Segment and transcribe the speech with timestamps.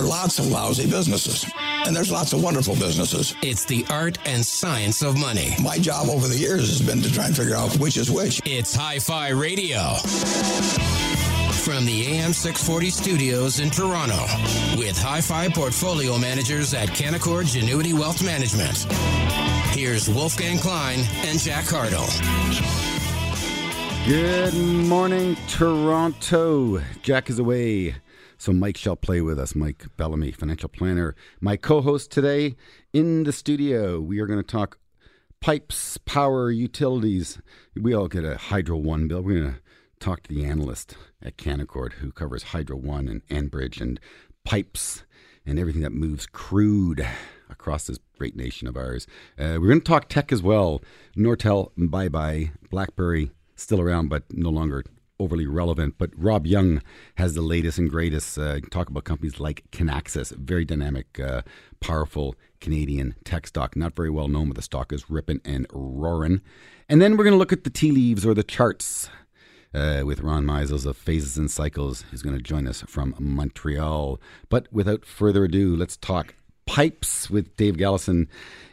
[0.00, 1.50] are lots of lousy businesses,
[1.86, 3.34] and there's lots of wonderful businesses.
[3.42, 5.54] It's the art and science of money.
[5.62, 8.40] My job over the years has been to try and figure out which is which.
[8.46, 9.94] It's Hi Fi Radio.
[11.64, 14.22] From the AM 640 studios in Toronto,
[14.78, 18.78] with Hi Fi portfolio managers at Canaccord Genuity Wealth Management.
[19.74, 22.06] Here's Wolfgang Klein and Jack Hardle.
[24.06, 26.80] Good morning, Toronto.
[27.02, 27.96] Jack is away,
[28.40, 29.54] so Mike shall play with us.
[29.54, 32.56] Mike Bellamy, financial planner, my co host today
[32.90, 34.00] in the studio.
[34.00, 34.78] We are going to talk
[35.40, 37.38] pipes, power, utilities.
[37.76, 39.20] We all get a Hydro One bill.
[39.20, 39.60] We're going to
[39.98, 44.00] talk to the analyst at Canaccord who covers Hydro One and Enbridge and
[44.42, 45.04] pipes
[45.44, 47.06] and everything that moves crude
[47.50, 49.06] across this great nation of ours.
[49.38, 50.80] Uh, we're going to talk tech as well.
[51.14, 52.52] Nortel, bye bye.
[52.70, 54.82] BlackBerry, still around, but no longer
[55.20, 55.94] overly relevant.
[55.98, 56.82] But Rob Young
[57.16, 58.38] has the latest and greatest.
[58.38, 61.42] Uh, talk about companies like Kinaxis, very dynamic, uh,
[61.80, 63.76] powerful Canadian tech stock.
[63.76, 66.40] Not very well known, but the stock is ripping and roaring.
[66.88, 69.08] And then we're going to look at the tea leaves or the charts.
[69.72, 74.20] Uh, with Ron Meisels of Phases and Cycles, who's going to join us from Montreal.
[74.48, 76.34] But without further ado, let's talk
[76.66, 78.28] pipes with Dave Galison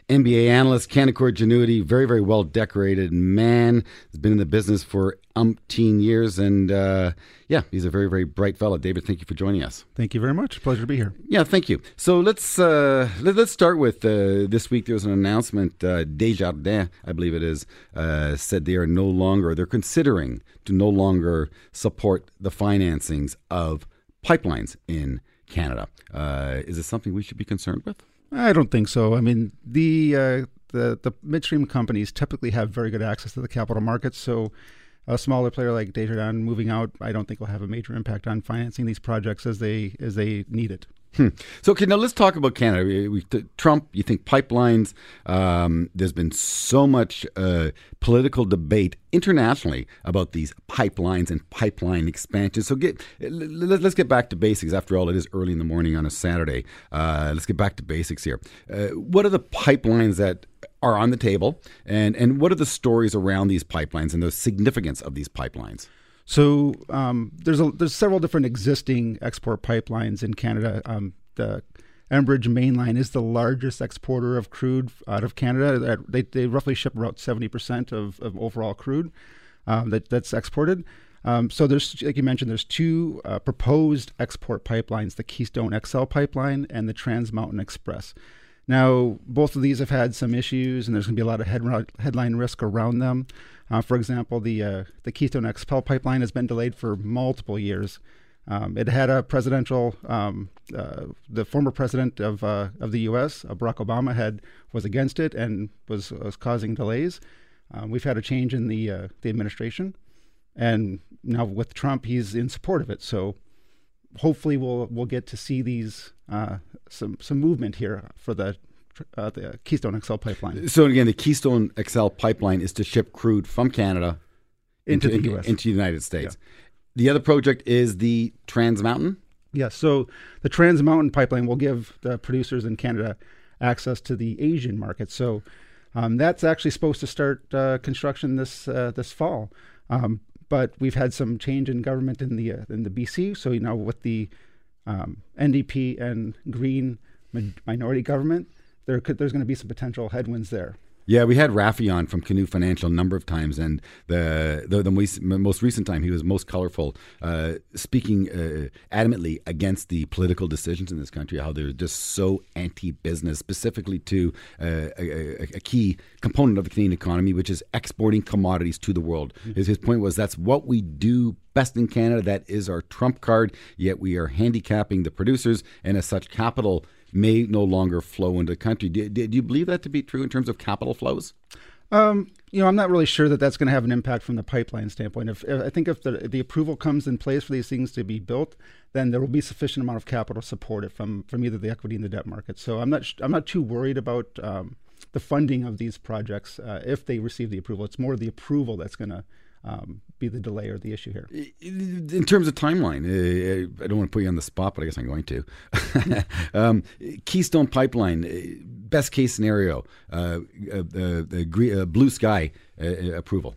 [0.08, 3.84] NBA analyst, Canaccord Genuity, very, very well decorated man.
[4.10, 7.12] Has been in the business for umpteen years, and uh,
[7.46, 8.78] yeah, he's a very, very bright fellow.
[8.78, 9.84] David, thank you for joining us.
[9.94, 10.62] Thank you very much.
[10.62, 11.12] Pleasure to be here.
[11.28, 11.82] Yeah, thank you.
[11.96, 14.86] So let's uh, let, us start with uh, this week.
[14.86, 15.84] There was an announcement.
[15.84, 19.54] Uh, Desjardins, I believe it is, uh, said they are no longer.
[19.54, 23.86] They're considering to no longer support the financings of
[24.24, 25.88] pipelines in Canada.
[26.12, 28.02] Uh, is this something we should be concerned with?
[28.30, 29.14] I don't think so.
[29.14, 33.48] I mean, the uh, the the midstream companies typically have very good access to the
[33.48, 34.52] capital markets, so
[35.06, 38.26] a smaller player like Desjardins moving out, I don't think will have a major impact
[38.26, 40.86] on financing these projects as they as they need it.
[41.16, 41.28] Hmm.
[41.62, 42.84] So, okay, now let's talk about Canada.
[42.84, 43.24] We, we,
[43.56, 44.92] Trump, you think pipelines?
[45.26, 47.70] Um, there's been so much uh,
[48.00, 52.66] political debate internationally about these pipelines and pipeline expansions.
[52.66, 54.72] So, get let, us get back to basics.
[54.72, 56.64] After all, it is early in the morning on a Saturday.
[56.92, 58.40] Uh, let's get back to basics here.
[58.72, 60.46] Uh, what are the pipelines that
[60.82, 64.30] are on the table, and and what are the stories around these pipelines and the
[64.30, 65.88] significance of these pipelines?
[66.28, 70.82] So um, there's a, there's several different existing export pipelines in Canada.
[70.84, 71.62] Um, the
[72.10, 75.96] Enbridge Mainline is the largest exporter of crude out of Canada.
[76.06, 79.10] They, they roughly ship about 70% of, of overall crude
[79.66, 80.84] um, that, that's exported.
[81.24, 86.04] Um, so there's, like you mentioned, there's two uh, proposed export pipelines: the Keystone XL
[86.04, 88.12] pipeline and the Trans Mountain Express.
[88.68, 91.40] Now, both of these have had some issues, and there's going to be a lot
[91.40, 91.62] of head,
[91.98, 93.26] headline risk around them.
[93.70, 97.98] Uh, for example, the uh, the Keystone XL pipeline has been delayed for multiple years.
[98.46, 103.44] Um, it had a presidential, um, uh, the former president of uh, of the U.S.,
[103.44, 104.42] uh, Barack Obama, had
[104.72, 107.20] was against it and was was causing delays.
[107.72, 109.96] Um, we've had a change in the the administration,
[110.54, 113.02] and now with Trump, he's in support of it.
[113.02, 113.36] So
[114.16, 116.12] hopefully, we'll we'll get to see these
[116.88, 118.56] some some movement here for the
[119.16, 120.68] uh, the Keystone XL pipeline.
[120.68, 124.18] So again, the Keystone XL pipeline is to ship crude from Canada
[124.86, 125.46] into, into the U.S.
[125.46, 126.36] into the United States.
[126.40, 126.46] Yeah.
[126.96, 129.18] The other project is the Trans Mountain.
[129.52, 129.74] Yes.
[129.74, 130.08] So
[130.42, 133.16] the Trans Mountain pipeline will give the producers in Canada
[133.60, 135.10] access to the Asian market.
[135.10, 135.42] So
[135.94, 139.50] um, that's actually supposed to start uh, construction this uh, this fall.
[139.90, 143.36] Um, but we've had some change in government in the uh, in the BC.
[143.36, 144.28] So you know, with the
[144.86, 146.98] um, NDP and Green
[147.66, 148.48] minority government,
[148.86, 150.76] there could, there's going to be some potential headwinds there.
[151.08, 154.82] Yeah, we had Rafi on from Canoe Financial a number of times, and the the,
[154.82, 160.46] the most, recent time he was most colorful, uh, speaking uh, adamantly against the political
[160.46, 165.96] decisions in this country, how they're just so anti-business, specifically to uh, a, a, key
[166.20, 169.32] component of the Canadian economy, which is exporting commodities to the world.
[169.40, 169.54] Mm-hmm.
[169.54, 172.20] His, his point was that's what we do best in Canada.
[172.20, 173.54] That is our trump card.
[173.78, 178.52] Yet we are handicapping the producers, and as such, capital may no longer flow into
[178.52, 178.88] the country.
[178.88, 181.34] Do, do, you believe that to be true in terms of capital flows?
[181.90, 184.36] Um, you know, I'm not really sure that that's going to have an impact from
[184.36, 185.30] the pipeline standpoint.
[185.30, 188.04] If, if I think if the, the approval comes in place for these things to
[188.04, 188.56] be built,
[188.92, 191.70] then there will be sufficient amount of capital to support it from from either the
[191.70, 192.58] equity and the debt market.
[192.58, 194.76] So I'm not I'm not too worried about um,
[195.12, 197.84] the funding of these projects uh, if they receive the approval.
[197.84, 199.24] It's more the approval that's going to
[199.64, 201.28] um, be the delay or the issue here.
[201.60, 203.04] In terms of timeline,
[203.82, 205.44] I don't want to put you on the spot, but I guess I'm going to.
[206.54, 206.82] um,
[207.24, 210.40] Keystone Pipeline, uh, best case scenario, uh,
[210.72, 212.50] uh, uh, blue sky
[212.80, 213.54] uh, approval.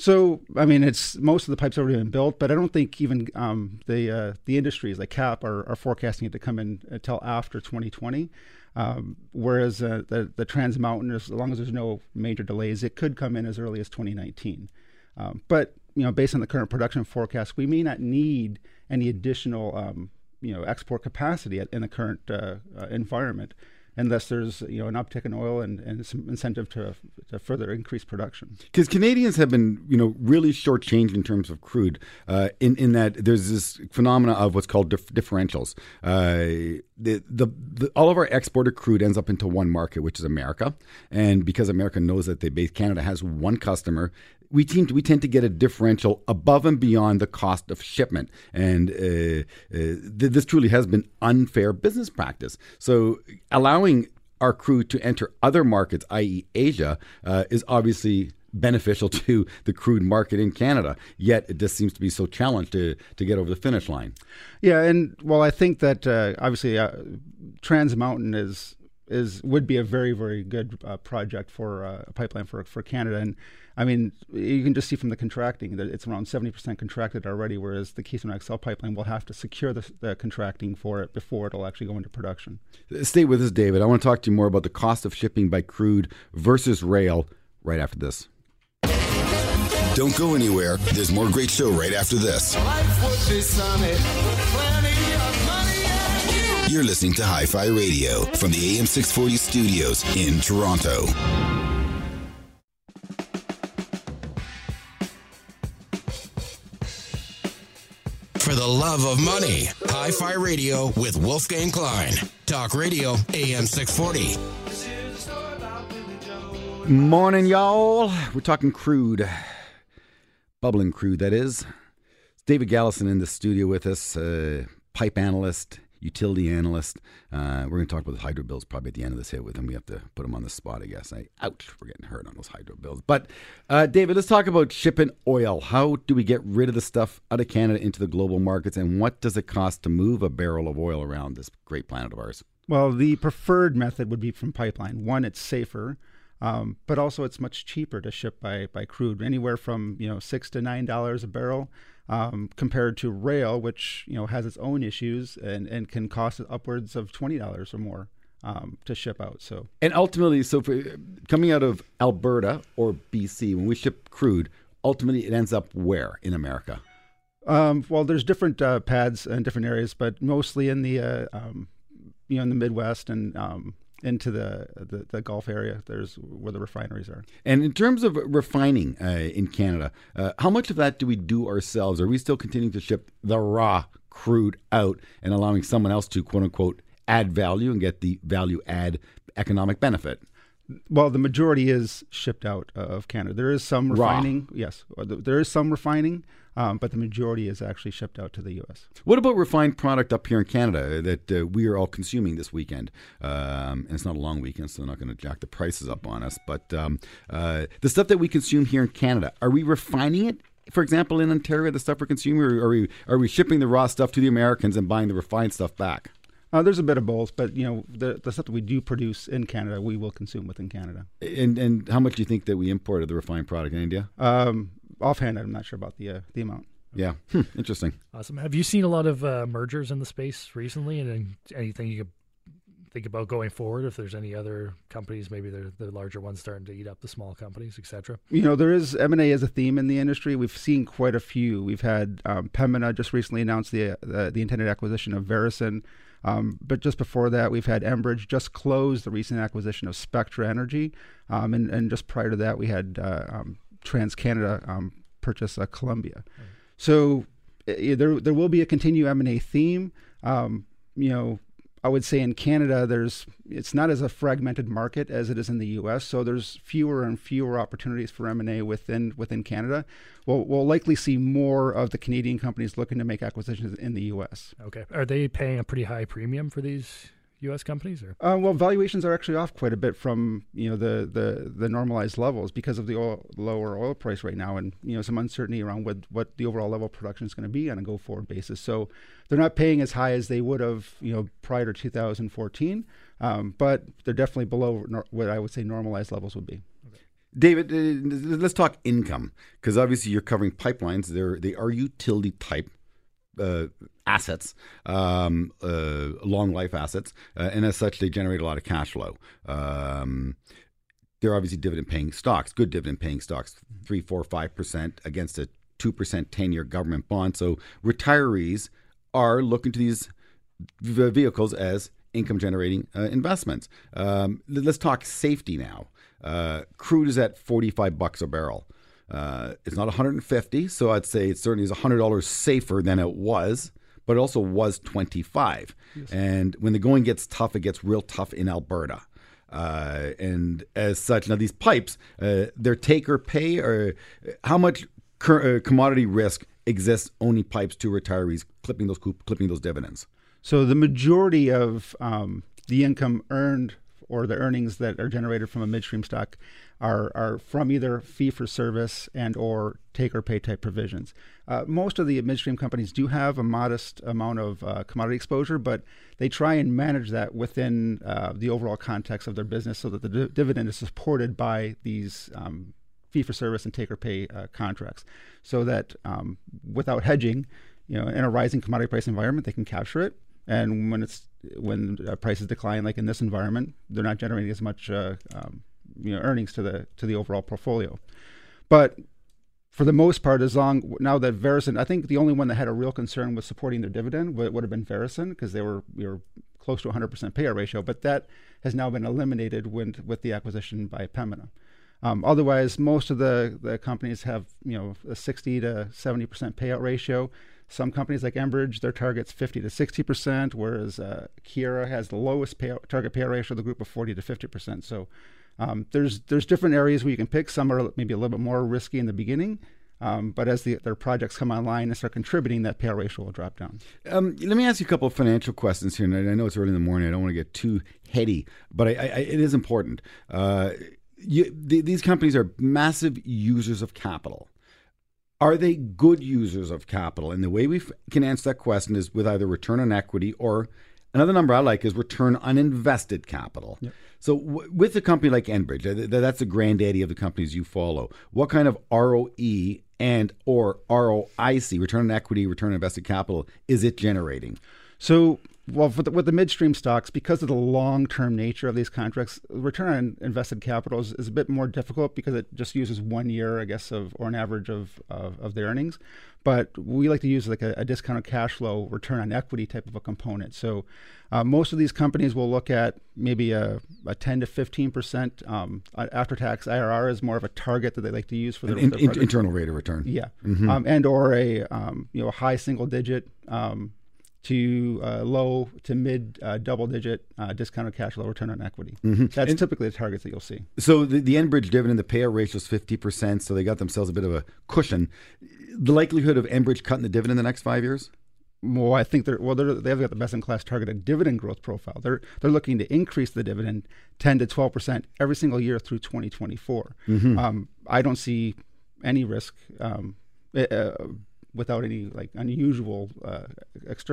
[0.00, 3.00] So, I mean, it's most of the pipes already been built, but I don't think
[3.00, 6.80] even um, the uh, the industries like CAPP are, are, forecasting it to come in
[6.88, 8.30] until after 2020.
[8.76, 12.94] Um, whereas uh, the the Trans Mountain, as long as there's no major delays, it
[12.94, 14.70] could come in as early as 2019.
[15.18, 19.08] Um, but you know, based on the current production forecast, we may not need any
[19.08, 20.10] additional um,
[20.40, 23.54] you know export capacity in the current uh, uh, environment
[23.98, 26.94] unless there's you know an uptick in oil and, and some incentive to,
[27.28, 28.56] to further increase production.
[28.60, 31.98] Because Canadians have been you know really shortchanged in terms of crude.
[32.26, 35.74] Uh, in in that there's this phenomena of what's called dif- differentials.
[36.02, 40.18] Uh, the, the, the, all of our exported crude ends up into one market, which
[40.18, 40.74] is America,
[41.10, 44.10] and because America knows that they base Canada has one customer,
[44.50, 47.82] we tend to, we tend to get a differential above and beyond the cost of
[47.82, 52.56] shipment, and uh, uh, th- this truly has been unfair business practice.
[52.78, 53.18] So
[53.50, 54.08] allowing
[54.40, 60.02] our crew to enter other markets, i.e., Asia, uh, is obviously beneficial to the crude
[60.02, 60.96] market in Canada.
[61.16, 64.14] Yet it just seems to be so challenged to to get over the finish line.
[64.60, 66.92] Yeah, and well, I think that uh, obviously uh,
[67.60, 68.76] Trans Mountain is
[69.08, 73.16] is would be a very very good uh, project for a pipeline for for Canada
[73.16, 73.36] and
[73.78, 77.56] I mean, you can just see from the contracting that it's around 70% contracted already,
[77.56, 81.46] whereas the Keystone XL pipeline will have to secure the, the, contracting for it before
[81.46, 82.58] it'll actually go into production.
[83.02, 83.80] Stay with us, David.
[83.80, 86.82] I want to talk to you more about the cost of shipping by crude versus
[86.82, 87.28] rail
[87.62, 88.28] right after this.
[89.94, 90.76] Don't go anywhere.
[90.94, 92.56] There's more great show right after this.
[96.68, 101.57] You're listening to Hi Fi Radio from the AM 640 studios in Toronto.
[108.48, 109.68] For the love of money.
[109.88, 112.14] Hi Fi Radio with Wolfgang Klein.
[112.46, 114.38] Talk Radio AM 640.
[116.90, 118.10] Morning, y'all.
[118.32, 119.28] We're talking crude.
[120.62, 121.66] Bubbling crude, that is.
[122.46, 124.64] David Galison in the studio with us, uh,
[124.94, 126.98] pipe analyst, utility analyst.
[127.32, 129.30] Uh, we're going to talk about the hydro bills probably at the end of this
[129.30, 129.66] hit with him.
[129.66, 131.12] We have to put him on the spot, I guess.
[131.12, 133.02] I, ouch, we're getting hurt on those hydro bills.
[133.06, 133.26] But,
[133.68, 135.60] uh, David, let's talk about shipping oil.
[135.60, 138.76] How do we get rid of the stuff out of Canada into the global markets,
[138.76, 142.12] and what does it cost to move a barrel of oil around this great planet
[142.12, 142.42] of ours?
[142.68, 145.04] Well, the preferred method would be from pipeline.
[145.04, 145.98] One, it's safer.
[146.40, 150.20] Um, but also, it's much cheaper to ship by, by crude, anywhere from you know
[150.20, 151.68] six to nine dollars a barrel
[152.08, 156.40] um, compared to rail, which you know has its own issues and, and can cost
[156.48, 158.08] upwards of twenty dollars or more
[158.42, 159.40] um, to ship out.
[159.40, 160.82] So and ultimately, so for,
[161.28, 164.48] coming out of Alberta or BC, when we ship crude,
[164.84, 166.80] ultimately it ends up where in America?
[167.46, 171.68] Um, well, there's different uh, pads in different areas, but mostly in the uh, um,
[172.28, 175.82] you know in the Midwest and um, into the, the, the Gulf area.
[175.86, 177.24] There's where the refineries are.
[177.44, 181.16] And in terms of refining uh, in Canada, uh, how much of that do we
[181.16, 182.00] do ourselves?
[182.00, 186.22] Are we still continuing to ship the raw crude out and allowing someone else to
[186.22, 188.98] quote unquote add value and get the value add
[189.36, 190.22] economic benefit?
[190.90, 193.34] Well, the majority is shipped out of Canada.
[193.34, 194.48] There is some refining.
[194.50, 194.56] Raw.
[194.56, 196.24] Yes, there is some refining,
[196.56, 198.88] um, but the majority is actually shipped out to the U.S.
[199.04, 202.52] What about refined product up here in Canada that uh, we are all consuming this
[202.52, 202.90] weekend?
[203.22, 205.88] Um, and it's not a long weekend, so they're not going to jack the prices
[205.88, 206.38] up on us.
[206.46, 207.00] But um,
[207.30, 210.40] uh, the stuff that we consume here in Canada, are we refining it
[210.70, 213.66] for example, in Ontario, the stuff we're consuming, or are we are we shipping the
[213.66, 216.10] raw stuff to the Americans and buying the refined stuff back?
[216.52, 218.80] Uh, there's a bit of both, but you know the the stuff that we do
[218.80, 221.06] produce in Canada, we will consume within Canada.
[221.20, 224.08] And and how much do you think that we imported the refined product in India?
[224.18, 226.66] Um, offhand, I'm not sure about the uh, the amount.
[226.94, 227.92] Yeah, hmm, interesting.
[228.14, 228.38] Awesome.
[228.38, 232.04] Have you seen a lot of uh, mergers in the space recently, and anything you
[232.04, 232.12] could
[232.90, 233.84] think about going forward?
[233.84, 237.08] If there's any other companies, maybe they're the larger ones starting to eat up the
[237.08, 238.18] small companies, etc.
[238.30, 240.34] You know, there is M and A as a theme in the industry.
[240.34, 241.62] We've seen quite a few.
[241.62, 245.82] We've had um, Pembina just recently announced the uh, the intended acquisition of Veresen.
[246.24, 250.48] Um, but just before that, we've had Enbridge just close the recent acquisition of Spectra
[250.48, 250.92] Energy,
[251.30, 255.66] um, and, and just prior to that, we had uh, um, TransCanada um, purchase uh,
[255.66, 256.24] Columbia.
[256.26, 256.44] Mm.
[256.76, 257.26] So
[257.68, 259.92] uh, there there will be a continued M and A theme.
[260.22, 261.38] Um, you know,
[261.82, 265.48] I would say in Canada, there's it's not as a fragmented market as it is
[265.48, 266.04] in the U.S.
[266.04, 269.84] So there's fewer and fewer opportunities for M and A within within Canada.
[270.26, 274.02] We'll, we'll likely see more of the Canadian companies looking to make acquisitions in the
[274.02, 274.54] U.S.
[274.60, 277.62] Okay, are they paying a pretty high premium for these U.S.
[277.62, 278.02] companies?
[278.02, 281.52] Or uh, well, valuations are actually off quite a bit from you know the the,
[281.54, 285.02] the normalized levels because of the oil, lower oil price right now, and you know
[285.02, 287.78] some uncertainty around what what the overall level of production is going to be on
[287.78, 288.60] a go forward basis.
[288.60, 288.88] So
[289.28, 292.84] they're not paying as high as they would have you know prior to 2014,
[293.20, 296.62] um, but they're definitely below nor- what I would say normalized levels would be.
[297.38, 301.08] David, uh, let's talk income because obviously you're covering pipelines.
[301.08, 302.70] They're they are utility type
[303.40, 303.66] uh,
[304.06, 304.54] assets,
[304.86, 308.92] um, uh, long life assets, uh, and as such, they generate a lot of cash
[308.92, 309.16] flow.
[309.46, 310.36] Um,
[311.20, 315.48] they're obviously dividend paying stocks, good dividend paying stocks, three, four, five percent against a
[315.78, 317.36] two percent ten year government bond.
[317.36, 318.68] So retirees
[319.14, 320.10] are looking to these
[320.80, 323.68] vehicles as income generating uh, investments.
[323.94, 325.88] Um, let's talk safety now.
[326.22, 328.66] Uh, crude is at 45 bucks a barrel.
[329.10, 333.72] Uh, it's not 150, so I'd say it certainly is $100 safer than it was,
[334.06, 335.74] but it also was 25.
[335.94, 336.10] Yes.
[336.12, 339.00] And when the going gets tough, it gets real tough in Alberta.
[339.50, 343.94] Uh, and as such, now these pipes, uh, they're take or pay, or
[344.44, 344.86] how much
[345.18, 350.06] cur- uh, commodity risk exists owning pipes to retirees, clipping those clipping those dividends?
[350.42, 353.74] So the majority of um, the income earned
[354.08, 356.36] or the earnings that are generated from a midstream stock
[356.80, 361.12] are, are from either fee for service and or take or pay type provisions.
[361.46, 365.58] Uh, most of the midstream companies do have a modest amount of uh, commodity exposure,
[365.58, 365.82] but
[366.18, 370.02] they try and manage that within uh, the overall context of their business so that
[370.02, 372.72] the di- dividend is supported by these um,
[373.10, 375.04] fee for service and take or pay uh, contracts,
[375.42, 376.38] so that um,
[376.72, 377.46] without hedging,
[377.88, 380.14] you know, in a rising commodity price environment, they can capture it
[380.48, 384.62] and when it's when uh, prices decline, like in this environment, they're not generating as
[384.62, 385.62] much uh, um,
[386.02, 387.98] you know earnings to the to the overall portfolio.
[388.68, 388.98] But
[389.70, 392.56] for the most part, as long now that Veresen, I think the only one that
[392.56, 395.62] had a real concern with supporting their dividend would, would have been Veresen because they
[395.62, 396.20] were we were
[396.58, 398.26] close to 100% payout ratio, but that
[398.62, 401.48] has now been eliminated when, with the acquisition by Pembina.
[402.02, 406.80] Um, otherwise, most of the, the companies have you know a 60 to 70% payout
[406.80, 407.30] ratio.
[407.68, 412.16] Some companies like Enbridge, their target's 50 to 60 percent, whereas uh, Keyera has the
[412.16, 414.84] lowest payout, target payout ratio of the group of 40 to 50 percent.
[414.84, 415.08] So
[415.58, 417.50] um, there's there's different areas where you can pick.
[417.50, 419.58] Some are maybe a little bit more risky in the beginning.
[420.00, 423.32] Um, but as the, their projects come online and start contributing, that payout ratio will
[423.32, 423.80] drop down.
[424.08, 426.06] Um, let me ask you a couple of financial questions here.
[426.06, 427.08] And I know it's early in the morning.
[427.08, 430.00] I don't want to get too heady, but I, I, it is important.
[430.30, 430.70] Uh,
[431.16, 434.48] you, the, these companies are massive users of capital.
[435.40, 437.30] Are they good users of capital?
[437.30, 437.80] And the way we
[438.10, 440.68] can answer that question is with either return on equity or
[441.14, 443.78] another number I like is return on invested capital.
[443.80, 443.92] Yep.
[444.18, 447.62] So w- with a company like Enbridge, th- that's the granddaddy of the companies you
[447.62, 448.10] follow.
[448.32, 453.84] What kind of ROE and or ROIC, return on equity, return on invested capital, is
[453.84, 454.58] it generating?
[454.98, 455.38] So
[455.72, 459.92] well, the, with the midstream stocks, because of the long-term nature of these contracts, return
[459.92, 463.60] on invested capital is, is, a bit more difficult because it just uses one year,
[463.60, 465.98] I guess, of or an average of of, of the earnings.
[466.44, 469.86] But we like to use like a, a, discounted cash flow return on equity type
[469.86, 470.54] of a component.
[470.54, 470.84] So
[471.32, 475.42] uh, most of these companies will look at maybe a, a 10 to 15 percent
[475.46, 478.78] um, after-tax IRR is more of a target that they like to use for their,
[478.78, 480.04] in, their in, internal rate of return.
[480.06, 480.70] Yeah, mm-hmm.
[480.70, 483.92] um, and or a um, you know a high single-digit um,
[484.48, 488.96] to uh, low to mid uh, double digit uh, discounted cash flow return on equity.
[489.04, 489.26] Mm-hmm.
[489.26, 490.62] That's and typically the targets that you'll see.
[490.78, 494.12] So the, the Enbridge dividend, the payout ratio is 50%, so they got themselves a
[494.14, 495.10] bit of a cushion.
[495.76, 498.10] The likelihood of Enbridge cutting the dividend in the next five years?
[498.62, 499.54] Well, I think they're well.
[499.54, 502.00] They're, they've got the best in class targeted dividend growth profile.
[502.02, 503.86] They're they're looking to increase the dividend
[504.18, 506.96] ten to twelve percent every single year through twenty twenty four.
[507.06, 507.38] Mm-hmm.
[507.38, 508.56] Um, I don't see
[509.04, 510.16] any risk um,
[510.56, 510.90] uh,
[511.58, 513.42] without any like unusual uh,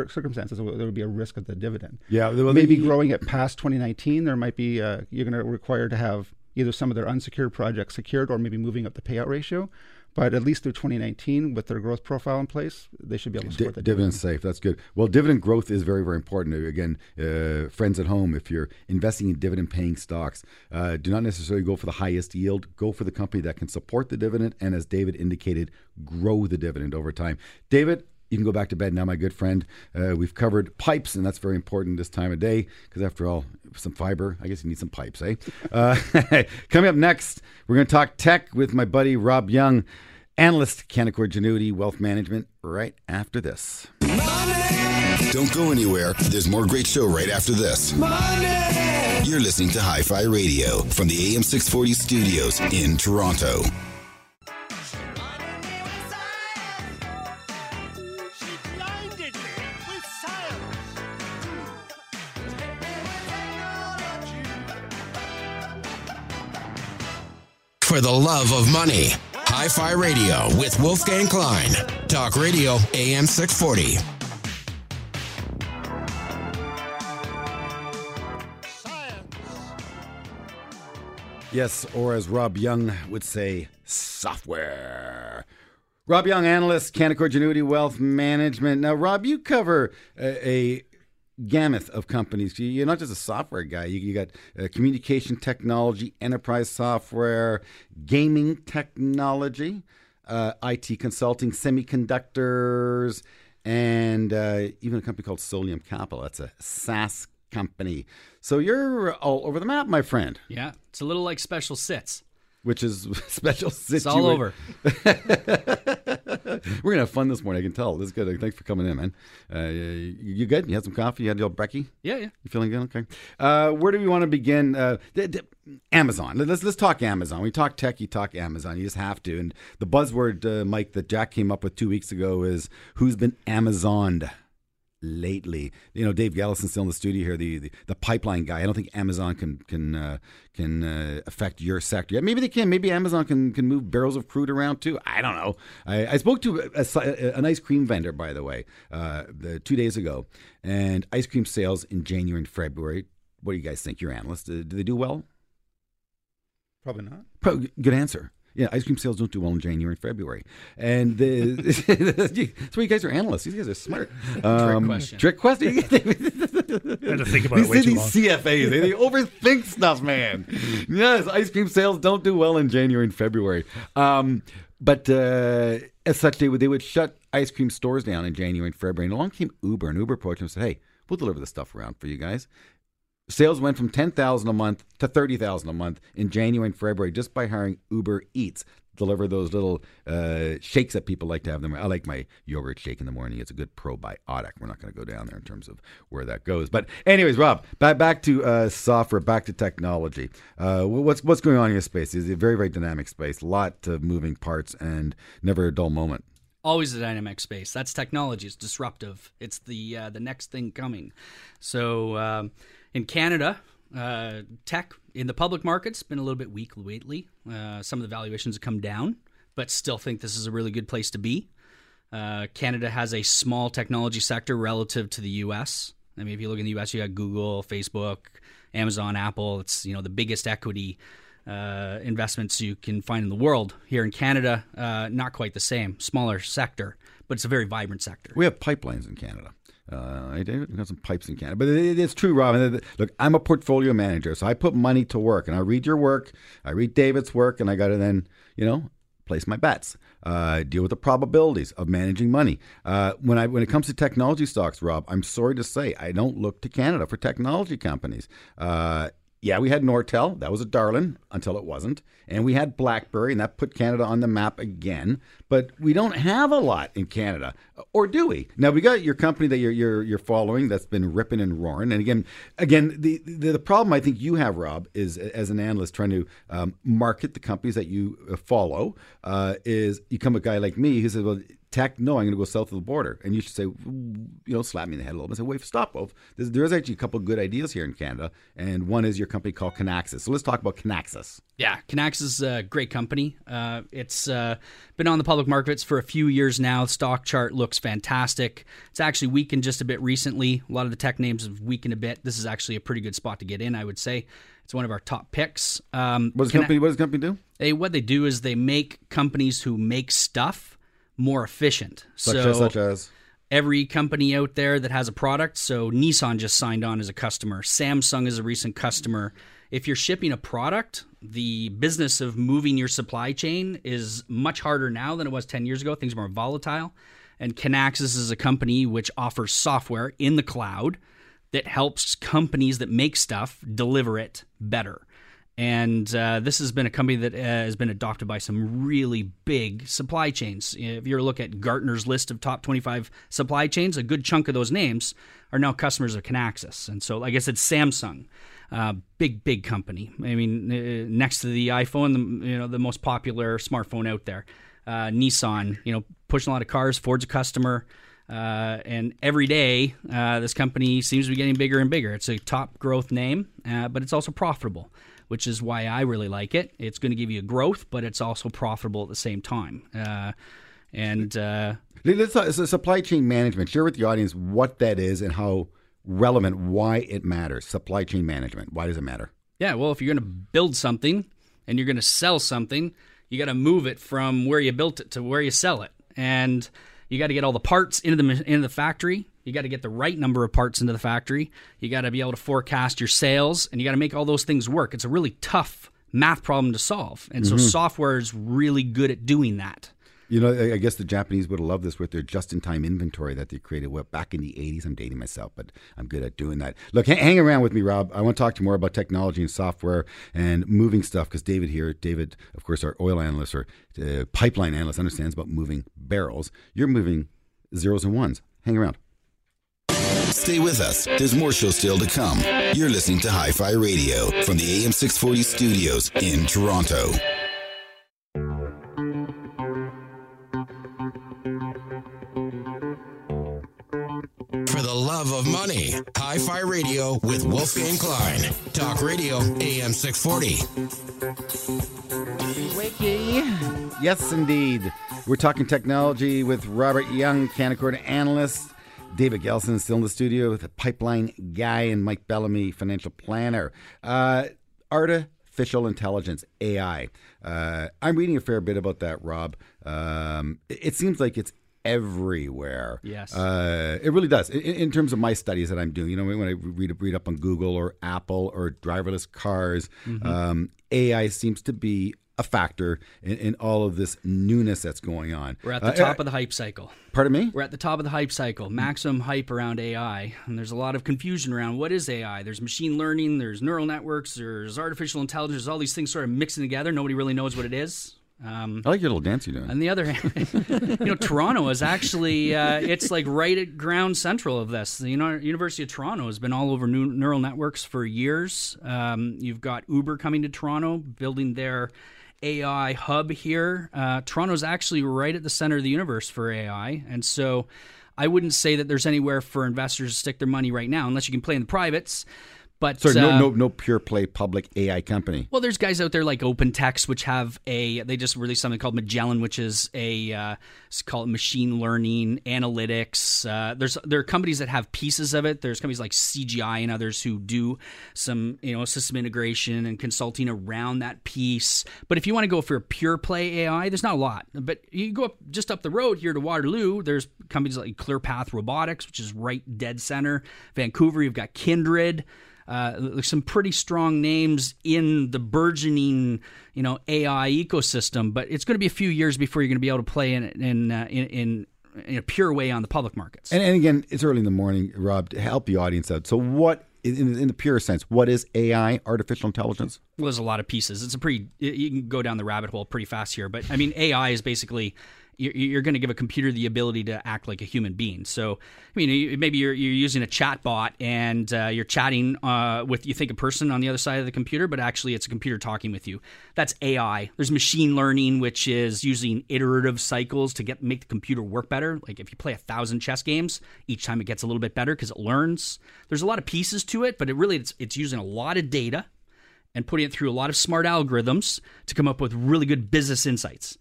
[0.09, 1.99] circumstances, there would be a risk of the dividend.
[2.09, 5.87] Yeah, well, maybe growing it past 2019, there might be uh, you're going to require
[5.87, 9.27] to have either some of their unsecured projects secured or maybe moving up the payout
[9.27, 9.69] ratio.
[10.15, 13.51] But at least through 2019, with their growth profile in place, they should be able
[13.51, 14.13] to support D- dividend.
[14.13, 14.41] safe.
[14.41, 14.79] That's good.
[14.95, 16.55] Well, dividend growth is very, very important.
[16.55, 20.41] Again, uh, friends at home, if you're investing in dividend-paying stocks,
[20.71, 22.73] uh, do not necessarily go for the highest yield.
[22.77, 25.69] Go for the company that can support the dividend, and as David indicated,
[26.05, 27.37] grow the dividend over time.
[27.69, 29.65] David, you can go back to bed now, my good friend.
[29.93, 33.45] Uh, we've covered pipes, and that's very important this time of day because, after all,
[33.75, 34.37] some fiber.
[34.41, 35.35] I guess you need some pipes, eh?
[35.71, 35.95] Uh,
[36.69, 39.83] coming up next, we're going to talk tech with my buddy Rob Young,
[40.37, 43.87] analyst, Canaccord Genuity Wealth Management, right after this.
[44.01, 45.31] Money!
[45.31, 46.13] Don't go anywhere.
[46.13, 47.93] There's more great show right after this.
[47.95, 48.65] Money!
[49.23, 53.63] You're listening to Hi Fi Radio from the AM 640 studios in Toronto.
[67.95, 69.11] For the love of money.
[69.33, 71.69] Hi Fi Radio with Wolfgang Klein.
[72.09, 73.95] Talk Radio AM 640.
[81.53, 85.45] Yes, or as Rob Young would say, software.
[86.05, 88.81] Rob Young, analyst, Canaccord Genuity Wealth Management.
[88.81, 90.83] Now, Rob, you cover a, a
[91.47, 92.57] gamut of companies.
[92.59, 93.85] You're not just a software guy.
[93.85, 97.61] You, you got uh, communication technology, enterprise software,
[98.05, 99.83] gaming technology,
[100.27, 103.21] uh, IT consulting, semiconductors,
[103.63, 106.21] and uh, even a company called Solium Capital.
[106.21, 108.05] That's a SaaS company.
[108.41, 110.39] So you're all over the map, my friend.
[110.47, 112.23] Yeah, it's a little like special sits.
[112.65, 113.95] Which is special situation.
[113.95, 114.53] It's all over.
[116.83, 117.61] We're gonna have fun this morning.
[117.61, 117.95] I can tell.
[117.95, 118.41] This is good.
[118.41, 119.13] Thanks for coming in, man.
[119.53, 120.67] Uh, you good?
[120.67, 121.23] You had some coffee?
[121.23, 121.85] You had your brekkie?
[122.01, 122.29] Yeah, yeah.
[122.43, 122.81] You feeling good?
[122.95, 123.05] Okay.
[123.39, 124.75] Uh, where do we want to begin?
[124.75, 125.45] Uh, th- th-
[125.91, 126.39] Amazon.
[126.39, 127.41] Let's let's talk Amazon.
[127.41, 128.01] We talk tech.
[128.01, 128.77] You talk Amazon.
[128.77, 129.39] You just have to.
[129.39, 133.15] And the buzzword, uh, Mike, that Jack came up with two weeks ago is who's
[133.15, 134.27] been Amazoned
[135.05, 135.71] lately.
[135.93, 138.61] You know, Dave Galison's still in the studio here, the, the, the pipeline guy.
[138.61, 140.17] I don't think Amazon can can uh,
[140.53, 142.21] can uh, affect your sector.
[142.21, 142.69] Maybe they can.
[142.69, 144.99] Maybe Amazon can can move barrels of crude around too.
[145.05, 145.55] I don't know.
[145.85, 149.59] I, I spoke to a, a, an ice cream vendor, by the way, uh, the,
[149.59, 150.27] two days ago,
[150.63, 153.05] and ice cream sales in January and February.
[153.41, 154.01] What do you guys think?
[154.01, 155.23] Your analysts, do, do they do well?
[156.83, 157.21] Probably not.
[157.41, 158.31] Probably, good answer.
[158.55, 160.43] Yeah, ice cream sales don't do well in January and February.
[160.77, 161.55] And the,
[162.55, 163.43] that's why you guys are analysts.
[163.43, 164.11] These guys are smart.
[164.43, 165.19] Um, trick question.
[165.19, 165.75] Trick question.
[165.75, 168.09] had to think about these, it way too these long.
[168.09, 170.45] CFAs, they, they overthink stuff, man.
[170.89, 173.65] yes, ice cream sales don't do well in January and February.
[173.95, 174.43] Um,
[174.79, 178.67] but uh, as such, they would, they would shut ice cream stores down in January
[178.67, 179.05] and February.
[179.05, 181.75] And along came Uber, and Uber approached them and said, hey, we'll deliver the stuff
[181.75, 182.47] around for you guys.
[183.27, 186.75] Sales went from ten thousand a month to thirty thousand a month in January and
[186.75, 188.63] February just by hiring Uber Eats
[188.95, 191.73] deliver those little uh, shakes that people like to have them.
[191.75, 193.39] I like my yogurt shake in the morning.
[193.39, 194.51] It's a good probiotic.
[194.59, 196.69] We're not going to go down there in terms of where that goes.
[196.69, 200.29] But anyways, Rob, back back to uh, software, back to technology.
[200.57, 202.13] Uh, what's what's going on in your space?
[202.13, 203.41] It's a very very dynamic space.
[203.41, 206.23] Lot of moving parts and never a dull moment.
[206.63, 207.71] Always a dynamic space.
[207.71, 208.47] That's technology.
[208.47, 209.31] It's disruptive.
[209.39, 211.11] It's the uh, the next thing coming.
[211.59, 212.17] So.
[212.17, 212.51] Um,
[212.95, 213.59] in Canada,
[213.95, 217.27] uh, tech in the public market's been a little bit weak lately.
[217.47, 219.17] Uh, some of the valuations have come down,
[219.55, 221.49] but still think this is a really good place to be.
[222.11, 225.93] Uh, Canada has a small technology sector relative to the U.S.
[226.17, 228.17] I mean, if you look in the U.S., you got Google, Facebook,
[228.73, 229.59] Amazon, Apple.
[229.59, 230.97] It's you know the biggest equity
[231.45, 233.75] uh, investments you can find in the world.
[233.87, 236.95] Here in Canada, uh, not quite the same, smaller sector,
[237.27, 238.31] but it's a very vibrant sector.
[238.37, 239.53] We have pipelines in Canada.
[239.91, 242.81] Uh, David, got some pipes in Canada, but it, it's true, Robin.
[242.97, 245.97] Look, I'm a portfolio manager, so I put money to work, and I read your
[245.97, 246.31] work,
[246.63, 248.89] I read David's work, and I got to then, you know,
[249.25, 252.59] place my bets, uh, deal with the probabilities of managing money.
[252.83, 256.11] Uh, when I when it comes to technology stocks, Rob, I'm sorry to say I
[256.11, 258.27] don't look to Canada for technology companies.
[258.57, 259.09] Uh,
[259.41, 260.39] yeah, we had Nortel.
[260.39, 262.01] That was a darling until it wasn't.
[262.27, 265.21] And we had BlackBerry, and that put Canada on the map again.
[265.49, 267.53] But we don't have a lot in Canada,
[267.93, 268.47] or do we?
[268.57, 271.91] Now we got your company that you're you're, you're following that's been ripping and roaring.
[271.91, 272.25] And again,
[272.57, 276.09] again, the, the, the problem I think you have, Rob, is as an analyst trying
[276.09, 278.95] to um, market the companies that you follow.
[279.23, 281.39] Uh, is you come a guy like me who says, well
[281.71, 283.19] tech, no, I'm going to go south of the border.
[283.23, 285.45] And you should say, you know, slap me in the head a little bit and
[285.45, 286.13] say, wait, stop, Wolf.
[286.37, 288.31] There's, there's actually a couple of good ideas here in Canada.
[288.55, 290.21] And one is your company called Kinaxis.
[290.21, 291.41] So let's talk about Kinaxis.
[291.57, 293.37] Yeah, Kinaxis is a great company.
[293.45, 294.55] Uh, it's uh,
[294.97, 296.85] been on the public markets for a few years now.
[296.85, 298.65] Stock chart looks fantastic.
[298.91, 300.63] It's actually weakened just a bit recently.
[300.69, 302.19] A lot of the tech names have weakened a bit.
[302.23, 304.27] This is actually a pretty good spot to get in, I would say.
[304.63, 305.81] It's one of our top picks.
[305.93, 307.37] Um, what, does company, what does the company do?
[307.59, 310.74] They, what they do is they make companies who make stuff
[311.17, 312.05] more efficient.
[312.15, 313.09] Such, so as, such as
[313.51, 315.57] every company out there that has a product.
[315.57, 317.61] So Nissan just signed on as a customer.
[317.61, 319.33] Samsung is a recent customer.
[319.71, 324.89] If you're shipping a product, the business of moving your supply chain is much harder
[324.89, 325.95] now than it was 10 years ago.
[325.95, 326.93] Things are more volatile.
[327.39, 330.97] And Kinaxis is a company which offers software in the cloud
[331.51, 335.05] that helps companies that make stuff deliver it better.
[335.57, 339.23] And uh, this has been a company that uh, has been adopted by some really
[339.23, 340.75] big supply chains.
[340.77, 344.53] If you look at Gartner's list of top 25 supply chains, a good chunk of
[344.53, 345.15] those names
[345.53, 346.89] are now customers of Kinaxis.
[346.89, 348.25] And so, like I said, Samsung,
[348.69, 350.11] uh, big, big company.
[350.19, 354.25] I mean, uh, next to the iPhone, the, you know, the most popular smartphone out
[354.25, 354.45] there.
[354.85, 356.97] Uh, Nissan, you know, pushing a lot of cars.
[356.97, 357.85] Ford's a customer.
[358.27, 362.13] Uh, and every day, uh, this company seems to be getting bigger and bigger.
[362.13, 364.91] It's a top growth name, uh, but it's also profitable
[365.27, 366.73] which is why I really like it.
[366.77, 369.83] It's going to give you growth, but it's also profitable at the same time.
[369.93, 370.31] Uh,
[370.93, 373.69] and uh, let's talk, so supply chain management.
[373.69, 375.67] Share with the audience what that is and how
[376.05, 377.65] relevant, why it matters.
[377.65, 378.73] Supply chain management.
[378.73, 379.31] Why does it matter?
[379.59, 381.25] Yeah, well, if you're going to build something,
[381.67, 382.93] and you're going to sell something,
[383.29, 385.91] you got to move it from where you built it to where you sell it.
[386.15, 386.67] And
[387.09, 389.27] you got to get all the parts into the into the factory.
[389.45, 391.51] You got to get the right number of parts into the factory.
[391.79, 394.25] You got to be able to forecast your sales, and you got to make all
[394.25, 394.93] those things work.
[394.93, 399.25] It's a really tough math problem to solve, and so software is really good at
[399.25, 399.91] doing that.
[400.27, 403.35] You know, I I guess the Japanese would have loved this with their just-in-time inventory
[403.35, 404.85] that they created well, back in the '80s.
[404.85, 406.75] I'm dating myself, but I'm good at doing that.
[406.93, 408.11] Look, hang, hang around with me, Rob.
[408.15, 411.43] I want to talk to you more about technology and software and moving stuff because
[411.43, 413.67] David here, David, of course, our oil analyst or
[414.01, 416.51] uh, pipeline analyst, understands about moving barrels.
[416.73, 417.27] You're moving
[417.75, 418.41] zeros and ones.
[418.63, 418.97] Hang around.
[420.35, 421.05] Stay with us.
[421.05, 422.39] There's more show still to come.
[422.75, 427.13] You're listening to Hi Fi Radio from the AM 640 studios in Toronto.
[434.67, 438.41] For the love of money, Hi Fi Radio with Wolfgang Klein.
[438.73, 440.57] Talk Radio AM 640.
[442.75, 444.01] Wakey.
[444.01, 444.91] Yes, indeed.
[445.25, 448.74] We're talking technology with Robert Young, Canaccord analyst.
[449.15, 453.11] David Galison is still in the studio, with the pipeline guy, and Mike Bellamy, financial
[453.11, 453.71] planner.
[454.03, 454.45] Uh,
[454.91, 457.07] artificial intelligence, AI.
[457.41, 459.55] Uh, I'm reading a fair bit about that, Rob.
[459.85, 461.53] Um, it, it seems like it's
[461.85, 462.99] everywhere.
[463.03, 463.33] Yes.
[463.33, 464.49] Uh, it really does.
[464.49, 467.15] In, in terms of my studies that I'm doing, you know, when I read read
[467.15, 469.87] up on Google or Apple or driverless cars,
[470.23, 475.33] um, AI seems to be a factor in, in all of this newness that's going
[475.33, 475.57] on.
[475.63, 476.91] We're at the Uh, top of the hype cycle.
[477.13, 477.51] Pardon me.
[477.53, 480.75] We're at the top of the hype cycle, maximum hype around AI, and there's a
[480.75, 482.43] lot of confusion around what is AI.
[482.43, 486.29] There's machine learning, there's neural networks, there's artificial intelligence, there's all these things sort of
[486.31, 486.91] mixing together.
[486.91, 488.15] Nobody really knows what it is.
[488.45, 489.71] Um, I like your little dance you're doing.
[489.71, 490.67] on the other hand,
[490.99, 494.97] you know, Toronto is actually uh, it's like right at ground central of this.
[494.97, 498.75] The University of Toronto has been all over new neural networks for years.
[498.83, 501.91] Um, you've got Uber coming to Toronto, building their
[502.45, 503.89] AI hub here.
[503.93, 507.65] Uh, Toronto's actually right at the center of the universe for AI, and so
[508.17, 511.27] I wouldn't say that there's anywhere for investors to stick their money right now, unless
[511.27, 512.25] you can play in the privates.
[512.85, 515.47] But Sorry, no, uh, no, no pure play public AI company.
[515.49, 518.01] well, there's guys out there like OpenText, which have a.
[518.01, 520.31] They just released something called Magellan, which is a.
[520.31, 523.43] Uh, it's called machine learning analytics.
[523.43, 525.61] Uh, there's there are companies that have pieces of it.
[525.61, 527.79] There's companies like CGI and others who do
[528.13, 531.85] some you know system integration and consulting around that piece.
[532.07, 534.45] But if you want to go for a pure play AI, there's not a lot.
[534.53, 537.01] But you go up just up the road here to Waterloo.
[537.01, 540.43] There's companies like ClearPath Robotics, which is right dead center.
[540.75, 542.25] Vancouver, you've got Kindred
[542.67, 546.41] uh, some pretty strong names in the burgeoning,
[546.73, 548.33] you know, AI ecosystem.
[548.33, 550.11] But it's going to be a few years before you're going to be able to
[550.11, 551.67] play in in uh, in, in
[552.05, 553.51] in a pure way on the public markets.
[553.51, 556.27] And, and again, it's early in the morning, Rob, to help the audience out.
[556.27, 559.99] So, what, in, in the pure sense, what is AI, artificial intelligence?
[560.17, 561.03] well, there's a lot of pieces.
[561.03, 563.49] It's a pretty you can go down the rabbit hole pretty fast here.
[563.49, 564.95] But I mean, AI is basically
[565.37, 568.25] you're, going to give a computer the ability to act like a human being.
[568.25, 572.85] So, I mean, maybe you're, you're using a chat bot and uh, you're chatting uh,
[572.87, 575.25] with, you think, a person on the other side of the computer, but actually it's
[575.25, 576.21] a computer talking with you.
[576.55, 577.29] That's AI.
[577.37, 581.99] There's machine learning, which is using iterative cycles to get make the computer work better.
[582.07, 584.75] Like if you play a thousand chess games, each time it gets a little bit
[584.75, 585.79] better because it learns.
[586.09, 588.57] There's a lot of pieces to it, but it really it's, it's using a lot
[588.57, 589.05] of data
[589.75, 592.89] and putting it through a lot of smart algorithms to come up with really good
[592.89, 593.77] business insights.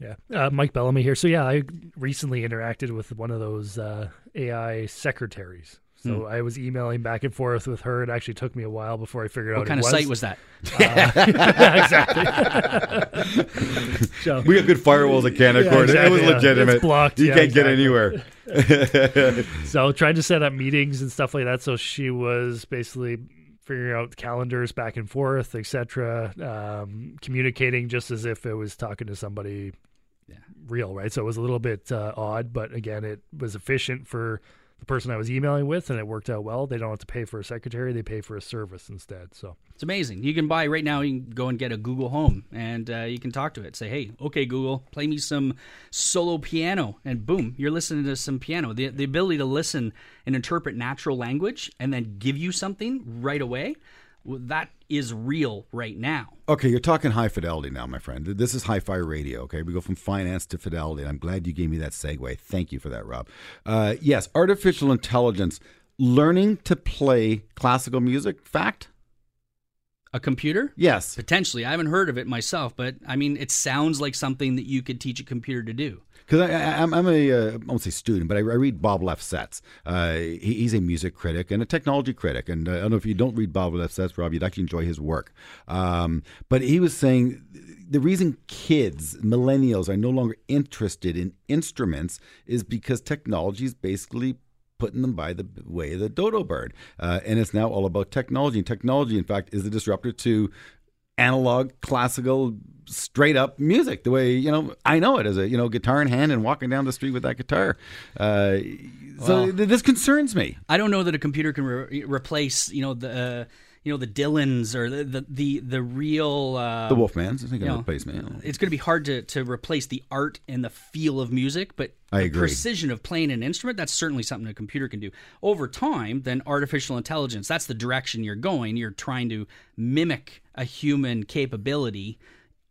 [0.00, 1.14] Yeah, uh, Mike Bellamy here.
[1.14, 1.62] So yeah, I
[1.96, 5.80] recently interacted with one of those uh, AI secretaries.
[6.00, 8.04] So I was emailing back and forth with her.
[8.04, 10.00] It actually took me a while before I figured out What kind it of was.
[10.00, 10.38] site was that?
[13.34, 14.06] exactly.
[14.22, 15.64] so, We got good firewalls at Canaccord.
[15.64, 16.28] Yeah, exactly, it was yeah.
[16.28, 16.74] legitimate.
[16.76, 18.22] It's blocked, You yeah, can't get anywhere.
[19.64, 21.62] so trying to set up meetings and stuff like that.
[21.62, 23.18] So she was basically
[23.62, 26.32] figuring out calendars back and forth, etc.
[26.40, 29.72] Um, communicating just as if it was talking to somebody
[30.66, 31.12] real, right?
[31.12, 34.40] So it was a little bit uh, odd, but again, it was efficient for
[34.78, 36.66] the person I was emailing with, and it worked out well.
[36.66, 39.34] They don't have to pay for a secretary; they pay for a service instead.
[39.34, 40.22] So It's amazing.
[40.22, 41.00] You can buy right now.
[41.00, 43.74] You can go and get a Google Home, and uh, you can talk to it.
[43.74, 45.56] Say, "Hey, okay, Google, play me some
[45.90, 48.72] solo piano," and boom, you're listening to some piano.
[48.72, 49.92] The the ability to listen
[50.26, 53.74] and interpret natural language and then give you something right away.
[54.24, 56.28] Well, That is real right now.
[56.48, 58.24] Okay, you're talking high fidelity now, my friend.
[58.26, 59.62] This is hi fi radio, okay?
[59.62, 61.04] We go from finance to fidelity.
[61.06, 62.38] I'm glad you gave me that segue.
[62.38, 63.28] Thank you for that, Rob.
[63.66, 65.60] Uh, yes, artificial intelligence,
[65.98, 68.44] learning to play classical music.
[68.46, 68.88] Fact?
[70.14, 70.72] A computer?
[70.74, 71.14] Yes.
[71.14, 71.66] Potentially.
[71.66, 74.80] I haven't heard of it myself, but I mean, it sounds like something that you
[74.80, 76.00] could teach a computer to do.
[76.28, 79.62] Because I, I'm a uh, I won't say student, but I, I read Bob Lefsetz.
[79.86, 82.96] Uh, he, he's a music critic and a technology critic, and uh, I don't know
[82.96, 85.32] if you don't read Bob Lefsetz, Rob, you'd actually enjoy his work.
[85.66, 87.42] Um, but he was saying
[87.88, 94.36] the reason kids, millennials, are no longer interested in instruments is because technology is basically
[94.78, 96.72] putting them by the way the dodo bird.
[97.00, 98.58] Uh, and it's now all about technology.
[98.58, 100.50] And technology, in fact, is the disruptor to
[101.18, 102.54] analog, classical,
[102.86, 104.04] straight up music.
[104.04, 106.42] The way you know I know it as a you know guitar in hand and
[106.42, 107.76] walking down the street with that guitar.
[108.18, 108.58] Uh,
[109.24, 110.56] so Well- th- this concerns me.
[110.68, 113.44] I don't know that a computer can re- replace, you know, the uh,
[113.88, 117.62] you know the Dylans or the the the, the real uh, The Wolfman's, I think,
[117.62, 118.20] you can know, replace me.
[118.42, 121.74] It's going to be hard to, to replace the art and the feel of music,
[121.74, 122.40] but I the agree.
[122.40, 125.10] precision of playing an instrument, that's certainly something a computer can do.
[125.42, 128.76] Over time, then artificial intelligence, that's the direction you're going.
[128.76, 132.18] You're trying to mimic a human capability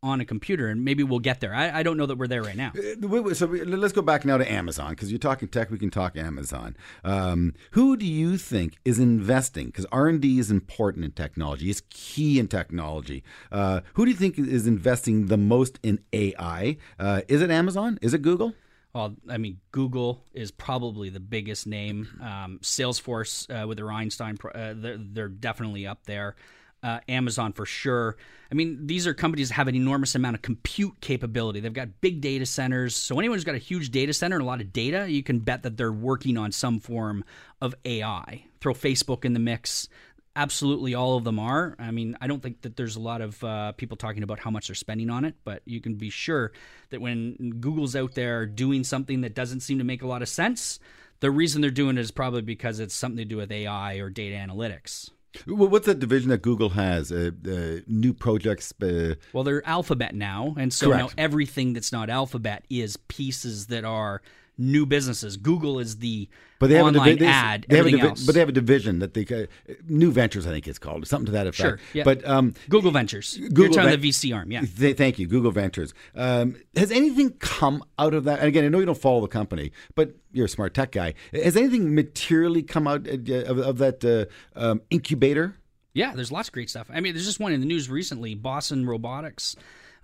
[0.04, 1.54] on a computer, and maybe we'll get there.
[1.56, 2.72] I, I don't know that we're there right now.
[2.78, 5.72] Uh, So we- let's go back now to Amazon because you're talking tech.
[5.72, 6.76] We can talk Amazon.
[7.04, 9.68] Um, who do you think is investing?
[9.68, 11.70] Because R and D is important in technology.
[11.70, 13.24] It's key in technology.
[13.52, 16.78] Uh, who do you think is investing the most in AI?
[17.00, 17.98] Uh, is it Amazon?
[18.02, 18.54] Is it Google?
[18.94, 22.08] Well, I mean, Google is probably the biggest name.
[22.22, 26.36] Um, Salesforce uh, with their Einstein, uh, they're, they're definitely up there.
[26.84, 28.18] Uh, Amazon for sure.
[28.52, 31.60] I mean, these are companies that have an enormous amount of compute capability.
[31.60, 32.96] They've got big data centers.
[32.96, 35.40] So anyone who's got a huge data center and a lot of data, you can
[35.40, 37.26] bet that they're working on some form
[37.62, 38.46] of AI.
[38.62, 39.90] Throw Facebook in the mix.
[40.36, 41.76] Absolutely, all of them are.
[41.80, 44.52] I mean, I don't think that there's a lot of uh, people talking about how
[44.52, 46.52] much they're spending on it, but you can be sure
[46.92, 50.30] that when Google's out there doing something that doesn't seem to make a lot of
[50.30, 50.80] sense,
[51.22, 54.12] the reason they're doing it is probably because it's something to do with AI or
[54.12, 55.10] data analytics.
[55.46, 57.12] Wh- What's that division that Google has?
[57.12, 58.74] Uh, uh, new projects.
[58.82, 61.16] Uh, Well, they're Alphabet now, and so Correct.
[61.18, 64.22] now everything that's not Alphabet is pieces that are
[64.58, 65.38] new businesses.
[65.38, 67.66] Google is the but they have online a divi- they, ad.
[67.70, 68.26] They have a divi- else.
[68.26, 69.46] but they have a division that they uh,
[69.88, 70.48] new ventures.
[70.48, 71.70] I think it's called something to that effect.
[71.70, 72.04] Sure, yeah.
[72.04, 73.38] But um, Google Ventures.
[73.38, 74.62] You're Google talking Ven- the VC arm, yeah.
[74.62, 75.94] Th- thank you, Google Ventures.
[76.16, 78.40] Um, has anything come out of that?
[78.40, 81.14] And again, I know you don't follow the company, but you're a smart tech guy.
[81.32, 85.58] Has anything materially come out uh, of, of that uh, um, incubator?
[85.94, 86.90] Yeah, there's lots of great stuff.
[86.94, 88.36] I mean, there's just one in the news recently.
[88.36, 89.56] Boston Robotics.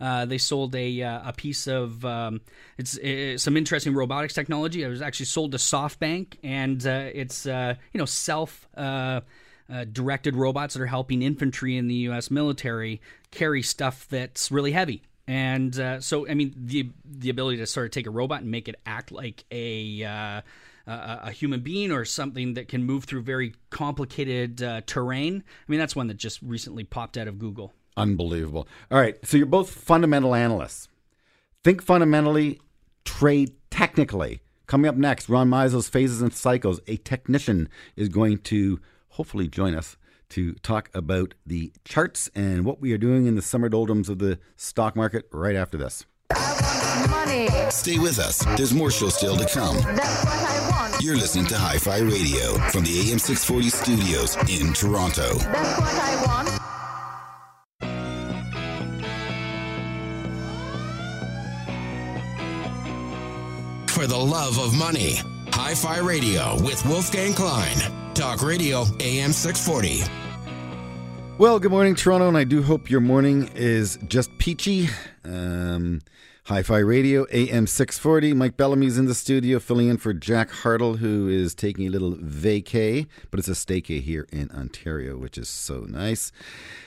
[0.04, 2.42] Uh, they sold a uh, a piece of um,
[2.78, 3.00] it's
[3.42, 4.84] some interesting robotics technology.
[4.84, 9.22] It was actually sold to SoftBank, and uh, it's uh, you know self uh,
[9.94, 12.30] directed robots that are helping infantry in the U.S.
[12.30, 13.00] military
[13.32, 15.04] carry stuff that's really heavy.
[15.26, 18.68] And so, I mean, the the ability to sort of take a robot and make
[18.68, 20.42] it act like a uh,
[20.86, 25.46] a human being or something that can move through very complicated uh, terrain.
[25.48, 27.72] I mean, that's one that just recently popped out of Google.
[27.96, 28.68] Unbelievable.
[28.92, 30.88] All right, so you're both fundamental analysts.
[31.64, 32.60] Think fundamentally,
[33.06, 34.42] trade technically.
[34.66, 36.80] Coming up next, Ron Meisels Phases and Cycles.
[36.88, 38.80] A technician is going to
[39.10, 39.98] hopefully join us
[40.30, 44.18] to talk about the charts and what we are doing in the summer doldrums of
[44.20, 46.06] the stock market right after this.
[47.10, 47.50] Money.
[47.70, 48.44] Stay with us.
[48.58, 49.76] There's more show still to come.
[49.78, 51.02] That's what I want.
[51.04, 55.34] You're listening to Hi Fi Radio from the AM 640 studios in Toronto.
[55.36, 56.43] That's what I want.
[63.94, 65.18] For the love of money.
[65.52, 67.78] Hi Fi Radio with Wolfgang Klein.
[68.16, 70.02] Talk Radio AM 640.
[71.38, 74.90] Well, good morning, Toronto, and I do hope your morning is just peachy.
[75.24, 76.02] Um,
[76.48, 78.34] Hi Fi Radio, AM 640.
[78.34, 82.16] Mike Bellamy's in the studio filling in for Jack Hartle, who is taking a little
[82.16, 86.34] vacay, but it's a staycay here in Ontario, which is so nice.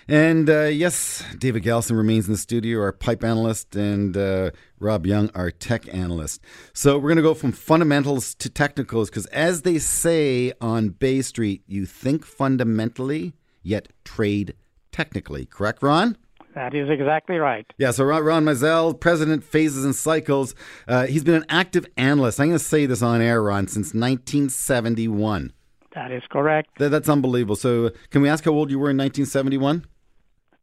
[0.07, 5.07] And uh, yes, David Galison remains in the studio, our pipe analyst, and uh, Rob
[5.07, 6.42] Young, our tech analyst.
[6.75, 11.23] So we're going to go from fundamentals to technicals because, as they say on Bay
[11.23, 14.53] Street, you think fundamentally, yet trade
[14.92, 15.47] technically.
[15.47, 16.19] Correct, Ron?
[16.57, 17.71] That is exactly right.
[17.77, 20.55] Yeah, so Ron, Ron Mazel, President Phases and Cycles,
[20.88, 22.40] uh, he's been an active analyst.
[22.40, 25.53] I'm going to say this on air, Ron, since 1971.
[25.95, 26.71] That is correct.
[26.79, 27.57] That, that's unbelievable.
[27.57, 29.85] So, can we ask how old you were in 1971?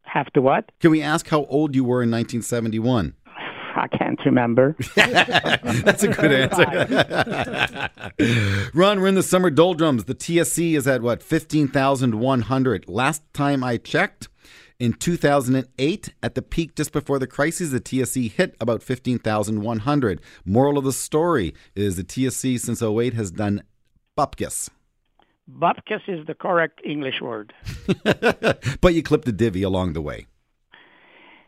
[0.02, 0.72] Have to what?
[0.80, 3.14] Can we ask how old you were in 1971?
[3.76, 4.76] I can't remember.
[4.96, 6.32] That's a good
[8.18, 8.70] answer.
[8.74, 10.04] Ron, we're in the summer doldrums.
[10.04, 12.88] The TSX is at what, 15,100.
[12.88, 14.28] Last time I checked,
[14.78, 20.20] in 2008, at the peak just before the crisis, the TSX hit about 15,100.
[20.44, 23.62] Moral of the story is the TSX since 08 has done
[24.18, 24.70] bupkis.
[25.50, 27.52] Bupkis is the correct English word.
[28.80, 30.26] but you clipped a divvy along the way.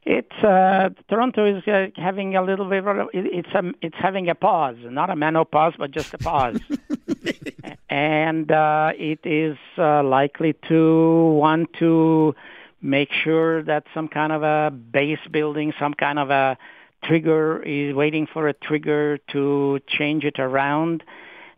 [0.04, 2.86] It's uh, Toronto is uh, having a little bit.
[2.86, 6.60] Of, it, it's a, it's having a pause, not a menopause, but just a pause,
[7.90, 12.36] and uh, it is uh, likely to want to
[12.86, 16.56] make sure that some kind of a base building, some kind of a
[17.02, 21.02] trigger is waiting for a trigger to change it around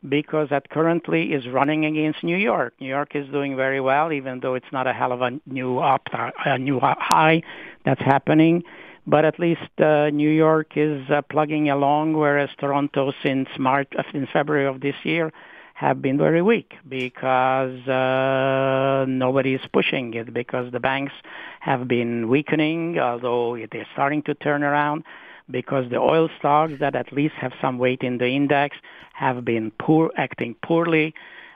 [0.09, 2.73] because that currently is running against New York.
[2.81, 5.79] New York is doing very well, even though it's not a hell of a new
[5.79, 6.09] up,
[6.45, 7.43] a new high
[7.85, 8.63] that's happening.
[9.07, 14.03] But at least uh, New York is uh, plugging along, whereas Toronto, since March, uh,
[14.13, 15.33] since February of this year,
[15.79, 21.13] have been very weak because uh, nobody is pushing it because the banks
[21.61, 25.05] have been weakening, although they're starting to turn around
[25.49, 28.77] because the oil stocks that at least have some weight in the index
[29.15, 31.15] have been poor, acting poorly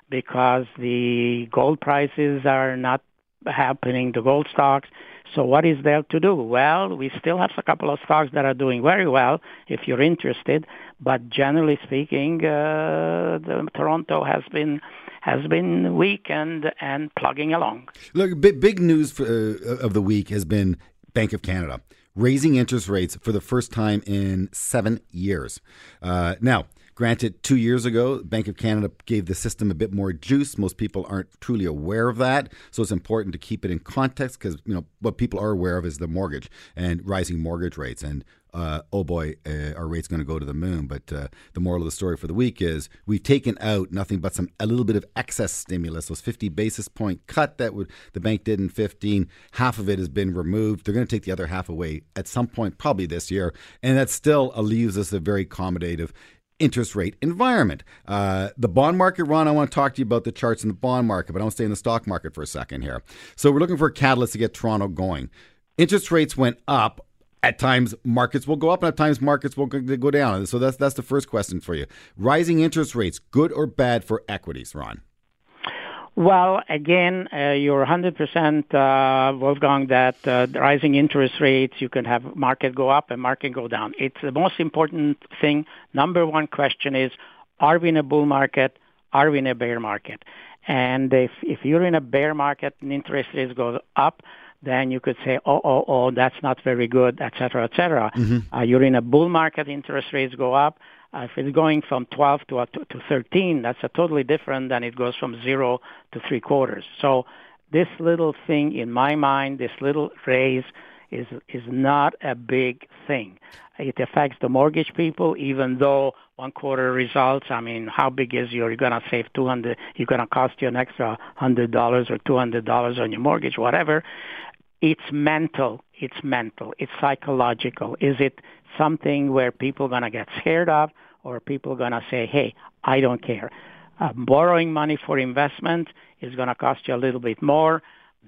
[0.09, 3.03] because the gold prices are not
[3.49, 4.89] happening, the gold stocks.
[5.35, 6.35] So what is there to do?
[6.35, 10.03] Well, we still have a couple of stocks that are doing very well if you're
[10.03, 10.67] interested,
[11.01, 14.81] but generally speaking, uh, the, Toronto has been
[15.23, 17.89] has been weak and and plugging along.
[18.13, 20.77] Look, big, big news for, uh, of the week has been
[21.15, 21.81] Bank of Canada
[22.15, 25.61] raising interest rates for the first time in seven years.
[26.03, 26.67] Uh, now,
[27.03, 30.57] Granted, two years ago, Bank of Canada gave the system a bit more juice.
[30.57, 34.39] Most people aren't truly aware of that, so it's important to keep it in context
[34.39, 38.05] because you know what people are aware of is the mortgage and rising mortgage rates.
[38.05, 40.87] And uh, oh boy, uh, our rate's going to go to the moon.
[40.87, 44.21] But uh, the moral of the story for the week is we've taken out nothing
[44.21, 46.07] but some a little bit of excess stimulus.
[46.07, 49.99] Those 50 basis point cut that would the bank did in 15, half of it
[49.99, 50.87] has been removed.
[50.87, 53.99] They're going to take the other half away at some point, probably this year, and
[53.99, 56.13] that still leaves us a very accommodative
[56.59, 57.83] interest rate environment.
[58.07, 60.69] Uh, the bond market, Ron, I want to talk to you about the charts in
[60.69, 62.83] the bond market, but I want to stay in the stock market for a second
[62.83, 63.03] here.
[63.37, 65.31] So we're looking for a catalyst to get Toronto going.
[65.79, 67.07] Interest rates went up.
[67.45, 70.47] At times, markets will go up, and at times, markets will go down.
[70.47, 71.87] So that's that's the first question for you.
[72.17, 75.01] Rising interest rates, good or bad for equities, Ron?
[76.15, 82.37] Well, again, uh, you're 100% uh, Wolfgang that uh, rising interest rates, you can have
[82.37, 83.95] market go up and market go down.
[83.99, 85.65] It's the most important thing.
[85.95, 87.13] Number one question is,
[87.61, 88.79] are we in a bull market?
[89.13, 90.23] Are we in a bear market?
[90.69, 94.23] And if, if you're in a bear market and interest rates go up,
[94.63, 98.13] then you could say, oh, oh, oh, that's not very good, et cetera, et cetera.
[98.15, 98.55] Mm-hmm.
[98.55, 100.79] Uh, you're in a bull market, interest rates go up.
[101.15, 104.83] Uh, if it's going from 12 to, uh, to 13, that's a totally different than
[104.83, 105.81] it goes from zero
[106.13, 106.85] to three quarters.
[107.01, 107.27] So
[107.71, 110.65] this little thing in my mind, this little raise
[111.11, 113.39] is is not a big thing.
[113.79, 117.47] It affects the mortgage people, even though one quarter results.
[117.51, 118.69] I mean, how big is your?
[118.71, 119.79] You're gonna save two hundred.
[119.97, 123.59] You're gonna cost you an extra hundred dollars or two hundred dollars on your mortgage,
[123.59, 124.03] whatever.
[124.83, 125.81] It's mental.
[125.95, 126.75] It's mental.
[126.79, 127.97] It's psychological.
[128.01, 128.41] Is it
[128.77, 130.91] something where people are going to get scared of
[131.23, 133.49] or people are going to say, hey, I don't care.
[134.01, 135.87] Uh, borrowing money for investment
[136.21, 137.81] is going to cost you a little bit more.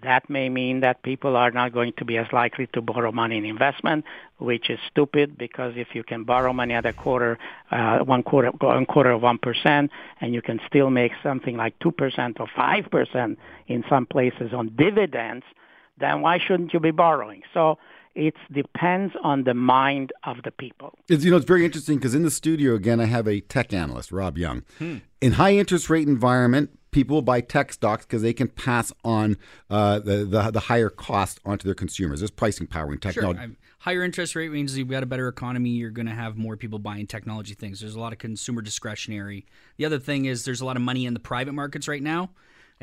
[0.03, 3.39] That may mean that people are not going to be as likely to borrow money
[3.39, 4.05] in investment,
[4.39, 7.39] which is stupid because if you can borrow money at a quarter,
[7.71, 9.91] uh, one quarter, one quarter of one percent,
[10.21, 14.53] and you can still make something like two percent or five percent in some places
[14.53, 15.45] on dividends,
[15.99, 17.43] then why shouldn't you be borrowing?
[17.53, 17.79] So
[18.15, 20.99] it depends on the mind of the people.
[21.09, 23.73] It's, you know, it's very interesting because in the studio again, I have a tech
[23.73, 24.63] analyst, Rob Young.
[24.79, 24.99] Hmm.
[25.21, 29.37] In high interest rate environment, people buy tech stocks because they can pass on
[29.69, 32.21] uh, the, the, the higher cost onto their consumers.
[32.21, 33.41] There's pricing power in technology.
[33.41, 33.51] Sure.
[33.81, 35.71] Higher interest rate means you've got a better economy.
[35.71, 37.81] You're going to have more people buying technology things.
[37.81, 39.45] There's a lot of consumer discretionary.
[39.77, 42.31] The other thing is there's a lot of money in the private markets right now.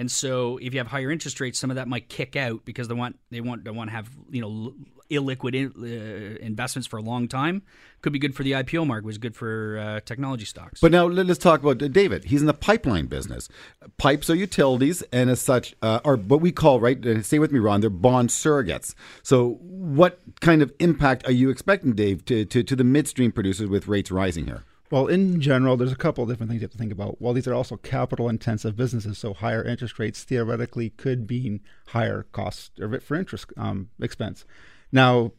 [0.02, 2.88] And so, if you have higher interest rates, some of that might kick out because
[2.88, 4.74] they want they want they want to have you know
[5.12, 7.62] illiquid in, uh, investments for a long time.
[8.02, 9.06] Could be good for the IPO market.
[9.06, 10.82] Was good for uh, technology stocks.
[10.82, 12.24] But now let's talk about David.
[12.24, 13.48] He's in the pipeline business.
[14.00, 17.06] Pipes are utilities, and as such, uh, are what we call right.
[17.06, 17.82] Uh, stay with me, Ron.
[17.82, 18.96] They're bond surrogates.
[19.22, 23.70] So, what kind of impact are you expecting, Dave, to, to, to the midstream producers
[23.70, 24.64] with rates rising here?
[24.92, 27.22] Well, in general, there's a couple of different things you have to think about.
[27.22, 32.26] Well, these are also capital intensive businesses, so higher interest rates theoretically could mean higher
[32.34, 34.44] costs for interest um, expense.
[34.92, 35.32] Now,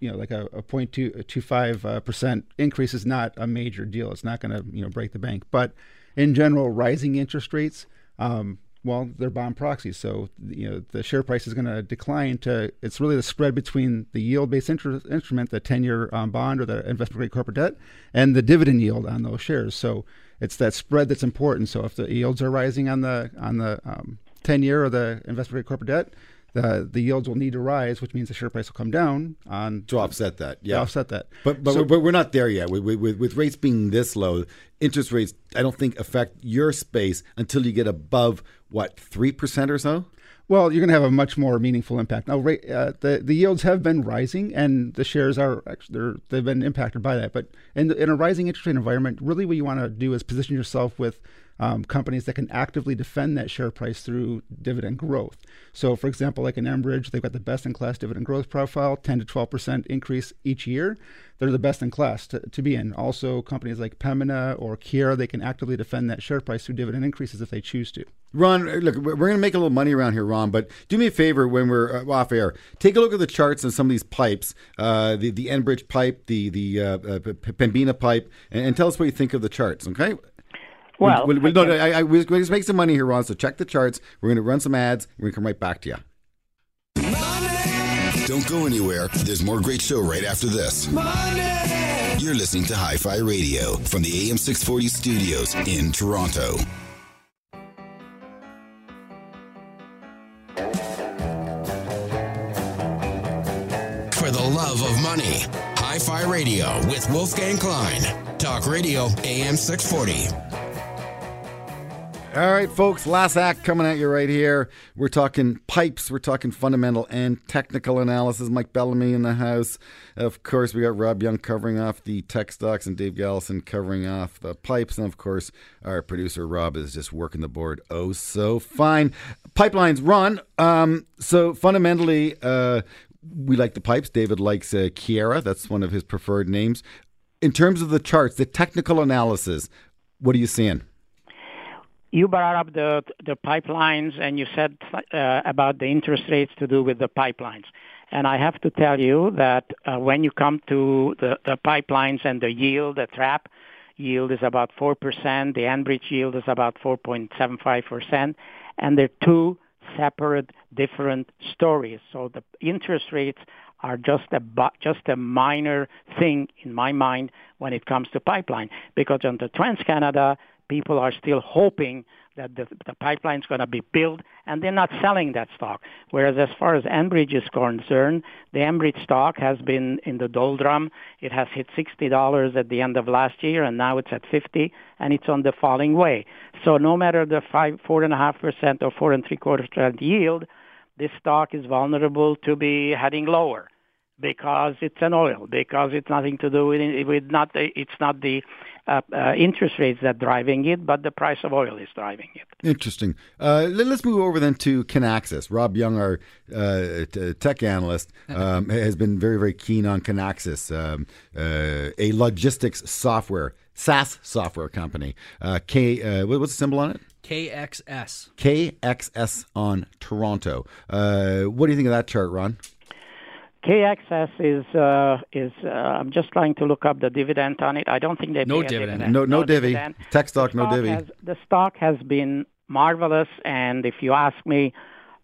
[0.00, 4.12] you know, like a, a 0.25 uh, percent increase is not a major deal.
[4.12, 5.44] It's not going to you know break the bank.
[5.50, 5.72] But
[6.14, 7.86] in general, rising interest rates
[8.18, 12.38] um, well, they're bond proxies, so you know the share price is going to decline.
[12.38, 16.88] To it's really the spread between the yield-based instrument, the ten-year um, bond or the
[16.88, 17.74] investment-grade corporate debt,
[18.14, 19.74] and the dividend yield on those shares.
[19.74, 20.06] So
[20.40, 21.68] it's that spread that's important.
[21.68, 25.66] So if the yields are rising on the on the um, ten-year or the investment-grade
[25.66, 26.14] corporate debt,
[26.52, 29.36] the the yields will need to rise, which means the share price will come down
[29.48, 30.62] on to offset that.
[30.62, 31.26] to Yeah, offset that.
[31.44, 32.70] But but, So- we're, but we're not there yet.
[32.70, 34.44] With, with, with rates being this low,
[34.80, 39.70] interest rates I don't think affect your space until you get above what three percent
[39.70, 40.06] or so.
[40.48, 42.26] Well, you're going to have a much more meaningful impact.
[42.26, 46.14] Now, rate, uh, the the yields have been rising, and the shares are actually they're,
[46.28, 47.32] they've been impacted by that.
[47.32, 47.46] But
[47.76, 50.56] in in a rising interest rate environment, really what you want to do is position
[50.56, 51.20] yourself with
[51.58, 55.38] um, companies that can actively defend that share price through dividend growth.
[55.72, 58.96] So, for example, like in Enbridge, they've got the best in class dividend growth profile,
[58.96, 60.96] 10 to 12 percent increase each year.
[61.38, 62.92] They're the best in class to, to be in.
[62.92, 67.02] Also, companies like Pembina or Keyera, they can actively defend that share price through dividend
[67.02, 68.04] increases if they choose to.
[68.32, 70.50] Ron, look, we're going to make a little money around here, Ron.
[70.50, 72.54] But do me a favor when we're uh, off air.
[72.78, 75.88] Take a look at the charts on some of these pipes, uh, the the Enbridge
[75.88, 79.42] pipe, the the uh, uh, Pembina pipe, and, and tell us what you think of
[79.42, 79.88] the charts.
[79.88, 80.14] Okay.
[81.00, 83.06] Well, we, we, I no, no, I, I, we're going to make some money here,
[83.06, 83.24] Ron.
[83.24, 84.00] So check the charts.
[84.20, 85.08] We're going to run some ads.
[85.18, 85.96] We're going to come right back to you.
[88.26, 89.08] Don't go anywhere.
[89.08, 90.86] There's more great show right after this.
[92.22, 96.58] You're listening to Hi Fi Radio from the AM 640 studios in Toronto.
[104.12, 105.46] For the love of money,
[105.78, 108.02] Hi Fi Radio with Wolfgang Klein.
[108.38, 110.59] Talk Radio AM 640.
[112.32, 114.70] All right, folks, last act coming at you right here.
[114.94, 118.48] We're talking pipes, we're talking fundamental and technical analysis.
[118.48, 119.78] Mike Bellamy in the house.
[120.14, 124.06] Of course, we got Rob Young covering off the tech stocks and Dave Galison covering
[124.06, 124.96] off the pipes.
[124.96, 125.50] And of course,
[125.84, 129.12] our producer Rob is just working the board oh so fine.
[129.54, 130.40] Pipelines run.
[130.56, 132.82] Um, so fundamentally, uh,
[133.44, 134.08] we like the pipes.
[134.08, 135.42] David likes uh, Keyera.
[135.42, 136.84] That's one of his preferred names.
[137.42, 139.68] In terms of the charts, the technical analysis,
[140.20, 140.82] what are you seeing?
[142.10, 144.76] You brought up the the pipelines and you said
[145.12, 147.64] uh, about the interest rates to do with the pipelines.
[148.12, 152.20] And I have to tell you that uh, when you come to the, the pipelines
[152.24, 153.48] and the yield, the trap
[153.96, 154.96] yield is about 4%,
[155.54, 158.34] the Enbridge yield is about 4.75%,
[158.78, 159.56] and they're two
[159.96, 162.00] separate, different stories.
[162.12, 163.38] So the interest rates
[163.82, 164.42] are just a
[164.80, 165.88] just a minor
[166.18, 170.36] thing in my mind when it comes to pipeline because on the TransCanada
[170.70, 172.04] people are still hoping
[172.36, 172.94] that the, the
[173.34, 175.82] is going to be built, and they're not selling that stock.
[176.10, 180.90] Whereas as far as Enbridge is concerned, the Enbridge stock has been in the doldrum.
[181.20, 184.72] It has hit $60 at the end of last year, and now it's at 50,
[185.00, 186.24] and it's on the falling way.
[186.64, 189.68] So no matter the five, four and a half percent or four and three quarters
[189.74, 190.46] percent yield,
[190.98, 193.68] this stock is vulnerable to be heading lower
[194.20, 198.42] because it's an oil, because it's nothing to do with, with not it's not the
[198.86, 202.42] uh, uh, interest rates that driving it, but the price of oil is driving it.
[202.66, 203.14] Interesting.
[203.38, 205.48] Uh, let- let's move over then to Kinaxis.
[205.50, 206.18] Rob Young, our
[206.54, 211.06] uh, t- tech analyst, um, has been very, very keen on Kinaxis, um,
[211.36, 215.14] uh, a logistics software, SaaS software company.
[215.40, 217.00] Uh, K, uh, what's the symbol on it?
[217.22, 218.30] KXS.
[218.36, 220.66] KXS on Toronto.
[220.88, 222.56] Uh, what do you think of that chart, Ron?
[223.64, 227.88] KXS is uh, is uh, I'm just trying to look up the dividend on it.
[227.88, 229.12] I don't think they No pay a dividend.
[229.12, 229.68] No, no, divvy.
[229.68, 229.94] dividend.
[230.10, 230.88] Tech stock, The no stock divvy.
[230.88, 234.72] Has, the stock has been marvelous, and if you ask me,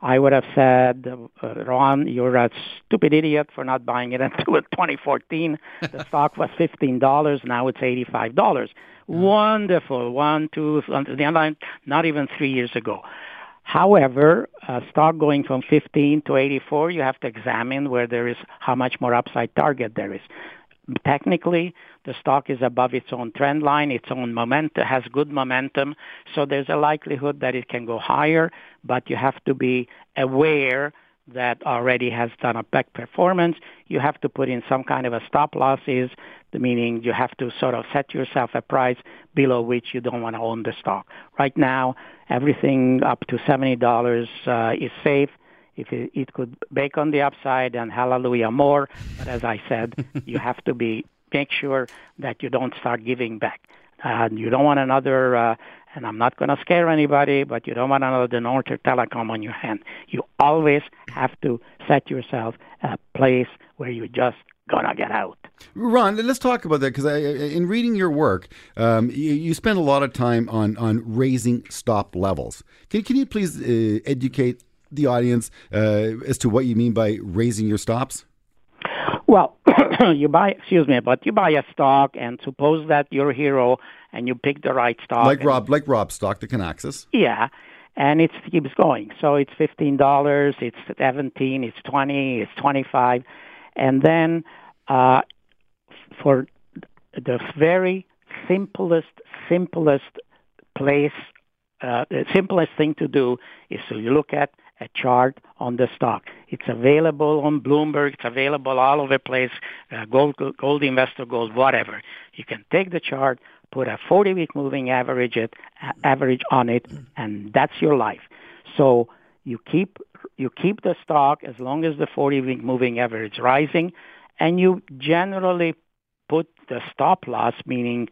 [0.02, 1.06] I would have said,
[1.42, 2.50] uh, Ron, you're a
[2.84, 5.58] stupid idiot for not buying it until 2014.
[5.80, 7.44] the stock was $15.
[7.44, 8.68] Now it's $85.
[9.06, 10.10] Wonderful.
[10.12, 11.56] One, two, the other,
[11.86, 13.02] not even three years ago.
[13.66, 18.36] However, uh, stock going from 15 to 84, you have to examine where there is
[18.60, 20.20] how much more upside target there is.
[21.04, 25.96] Technically, the stock is above its own trend line, its own momentum, has good momentum,
[26.32, 28.52] so there's a likelihood that it can go higher,
[28.84, 30.92] but you have to be aware
[31.28, 33.56] that already has done a back performance.
[33.88, 36.10] You have to put in some kind of a stop losses,
[36.52, 38.96] meaning you have to sort of set yourself a price
[39.34, 41.06] below which you don't want to own the stock.
[41.38, 41.96] Right now,
[42.28, 45.30] everything up to $70 uh, is safe.
[45.76, 48.88] If it, it could bake on the upside, and hallelujah more.
[49.18, 51.86] But as I said, you have to be make sure
[52.18, 53.60] that you don't start giving back.
[54.02, 55.56] Uh, you don't want another, uh,
[55.96, 59.42] and I'm not going to scare anybody, but you don't want another Northern Telecom on
[59.42, 59.80] your hand.
[60.08, 64.36] You always have to set yourself a place where you just
[64.68, 65.38] gonna get out.
[65.74, 69.82] Ron, let's talk about that because in reading your work, um, you, you spend a
[69.82, 72.64] lot of time on on raising stop levels.
[72.90, 77.18] Can, can you please uh, educate the audience uh, as to what you mean by
[77.22, 78.24] raising your stops?
[79.28, 79.56] Well,
[80.14, 83.78] you buy, excuse me, but you buy a stock, and suppose that you're hero
[84.16, 85.26] and you pick the right stock.
[85.26, 87.06] Like and- Rob, like Rob stock, the Kinaxis.
[87.12, 87.48] Yeah.
[87.96, 89.10] and it keeps going.
[89.20, 93.20] So it's fifteen dollars, it's seventeen, it's twenty, it's twenty-five,
[93.74, 94.44] and then
[94.88, 95.22] uh,
[96.22, 96.46] for
[97.14, 98.06] the very
[98.48, 99.14] simplest,
[99.48, 100.12] simplest
[100.76, 101.18] place,
[101.80, 103.38] uh, the simplest thing to do
[103.70, 106.22] is to you look at a chart on the stock.
[106.48, 108.12] It's available on Bloomberg.
[108.12, 109.50] It's available all over the place.
[109.90, 112.02] Uh, gold, gold investor, gold, whatever.
[112.34, 113.40] You can take the chart,
[113.76, 115.52] put a 40-week moving average it,
[116.02, 118.24] average on it, and that's your life.
[118.78, 119.08] So
[119.44, 119.98] you keep
[120.38, 123.92] you keep the stock as long as the 40-week moving average is rising,
[124.40, 125.74] and you generally
[126.26, 128.08] put the stop loss, meaning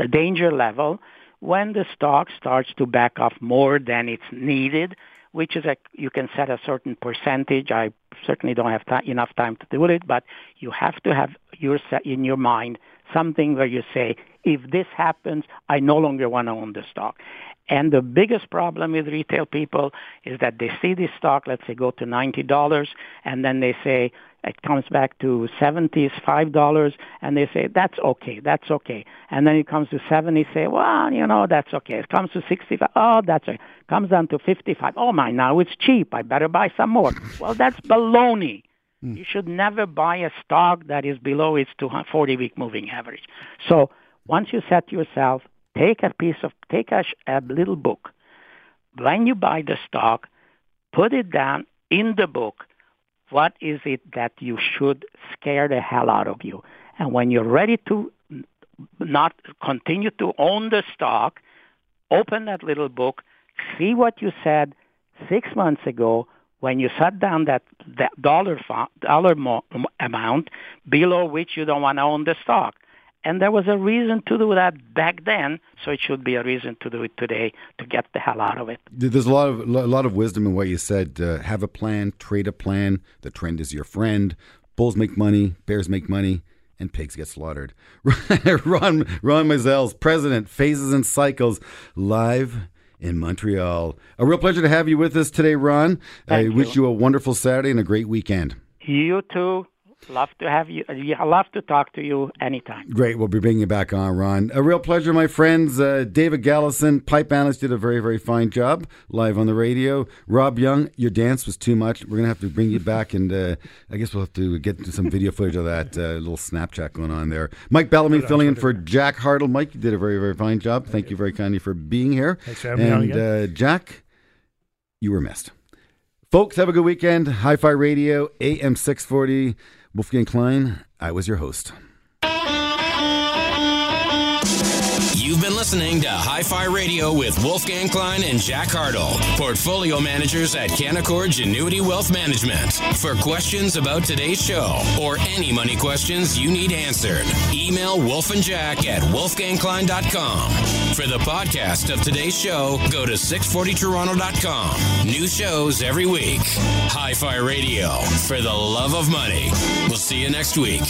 [0.00, 0.98] the danger level,
[1.40, 4.96] when the stock starts to back off more than it's needed,
[5.32, 7.70] which is a you can set a certain percentage.
[7.70, 7.92] I
[8.26, 10.24] certainly don't have t- enough time to do it, but
[10.56, 12.78] you have to have your set in your mind
[13.12, 17.16] something where you say, if this happens, I no longer want to own the stock.
[17.68, 19.92] And the biggest problem with retail people
[20.24, 22.88] is that they see this stock, let's say, go to $90,
[23.24, 24.10] and then they say,
[24.44, 29.04] it comes back to 70 five dollars and they say that's okay that's okay.
[29.30, 31.94] And then it comes to 70 say well you know that's okay.
[31.94, 35.74] It comes to 65 oh that's okay comes down to 55 oh my now it's
[35.76, 36.14] cheap.
[36.14, 37.12] I better buy some more.
[37.40, 38.62] Well that's baloney
[39.04, 39.16] mm.
[39.16, 43.24] you should never buy a stock that is below its 240 week moving average
[43.68, 43.90] so
[44.26, 45.42] once you set yourself
[45.76, 48.10] take a piece of take a, a little book
[48.96, 50.28] when you buy the stock
[50.92, 52.64] put it down in the book
[53.30, 56.62] what is it that you should scare the hell out of you?
[56.98, 58.12] And when you're ready to
[58.98, 61.40] not continue to own the stock,
[62.10, 63.22] open that little book,
[63.76, 64.74] see what you said
[65.28, 66.26] six months ago
[66.60, 67.62] when you set down that,
[67.98, 68.60] that dollar
[69.00, 69.32] dollar
[70.00, 70.50] amount
[70.88, 72.74] below which you don't want to own the stock.
[73.24, 76.42] And there was a reason to do that back then, so it should be a
[76.42, 78.80] reason to do it today to get the hell out of it.
[78.90, 81.20] There's a lot of a lot of wisdom in what you said.
[81.20, 83.02] Uh, have a plan, trade a plan.
[83.22, 84.36] The trend is your friend.
[84.76, 86.42] Bulls make money, bears make money,
[86.78, 87.74] and pigs get slaughtered.
[88.04, 91.60] Ron Ron Meisels president, Phases and Cycles,
[91.96, 92.68] live
[93.00, 93.98] in Montreal.
[94.18, 96.00] A real pleasure to have you with us today, Ron.
[96.26, 96.52] Thank I you.
[96.52, 98.56] wish you a wonderful Saturday and a great weekend.
[98.80, 99.66] You too.
[100.08, 100.84] Love to have you.
[100.88, 102.88] I love to talk to you anytime.
[102.88, 103.18] Great.
[103.18, 104.50] We'll be bringing you back on, Ron.
[104.54, 105.78] A real pleasure, my friends.
[105.78, 110.06] Uh, David Galison, pipe analyst, did a very, very fine job live on the radio.
[110.26, 112.04] Rob Young, your dance was too much.
[112.04, 113.56] We're going to have to bring you back, and uh,
[113.90, 117.10] I guess we'll have to get some video footage of that uh, little Snapchat going
[117.10, 117.50] on there.
[117.68, 119.50] Mike Bellamy filling in for Jack Hartle.
[119.50, 120.84] Mike, you did a very, very fine job.
[120.84, 121.10] Thank, Thank you.
[121.10, 122.38] you very kindly for being here.
[122.46, 123.42] Thanks for having and, me on again.
[123.42, 124.04] Uh, Jack,
[125.00, 125.50] you were missed.
[126.30, 127.28] Folks, have a good weekend.
[127.28, 129.56] Hi Fi Radio, AM 640.
[129.98, 131.72] Wolfgang Klein, I was your host.
[135.68, 141.28] Listening to Hi Fi Radio with Wolfgang Klein and Jack Hartle, portfolio managers at Canaccord
[141.28, 142.72] Genuity Wealth Management.
[142.96, 148.42] For questions about today's show or any money questions you need answered, email Wolf and
[148.42, 150.52] Jack at wolfgangklein.com.
[150.94, 155.06] For the podcast of today's show, go to 640toronto.com.
[155.06, 156.40] New shows every week.
[156.92, 159.50] Hi Fi Radio, for the love of money.
[159.86, 160.80] We'll see you next week.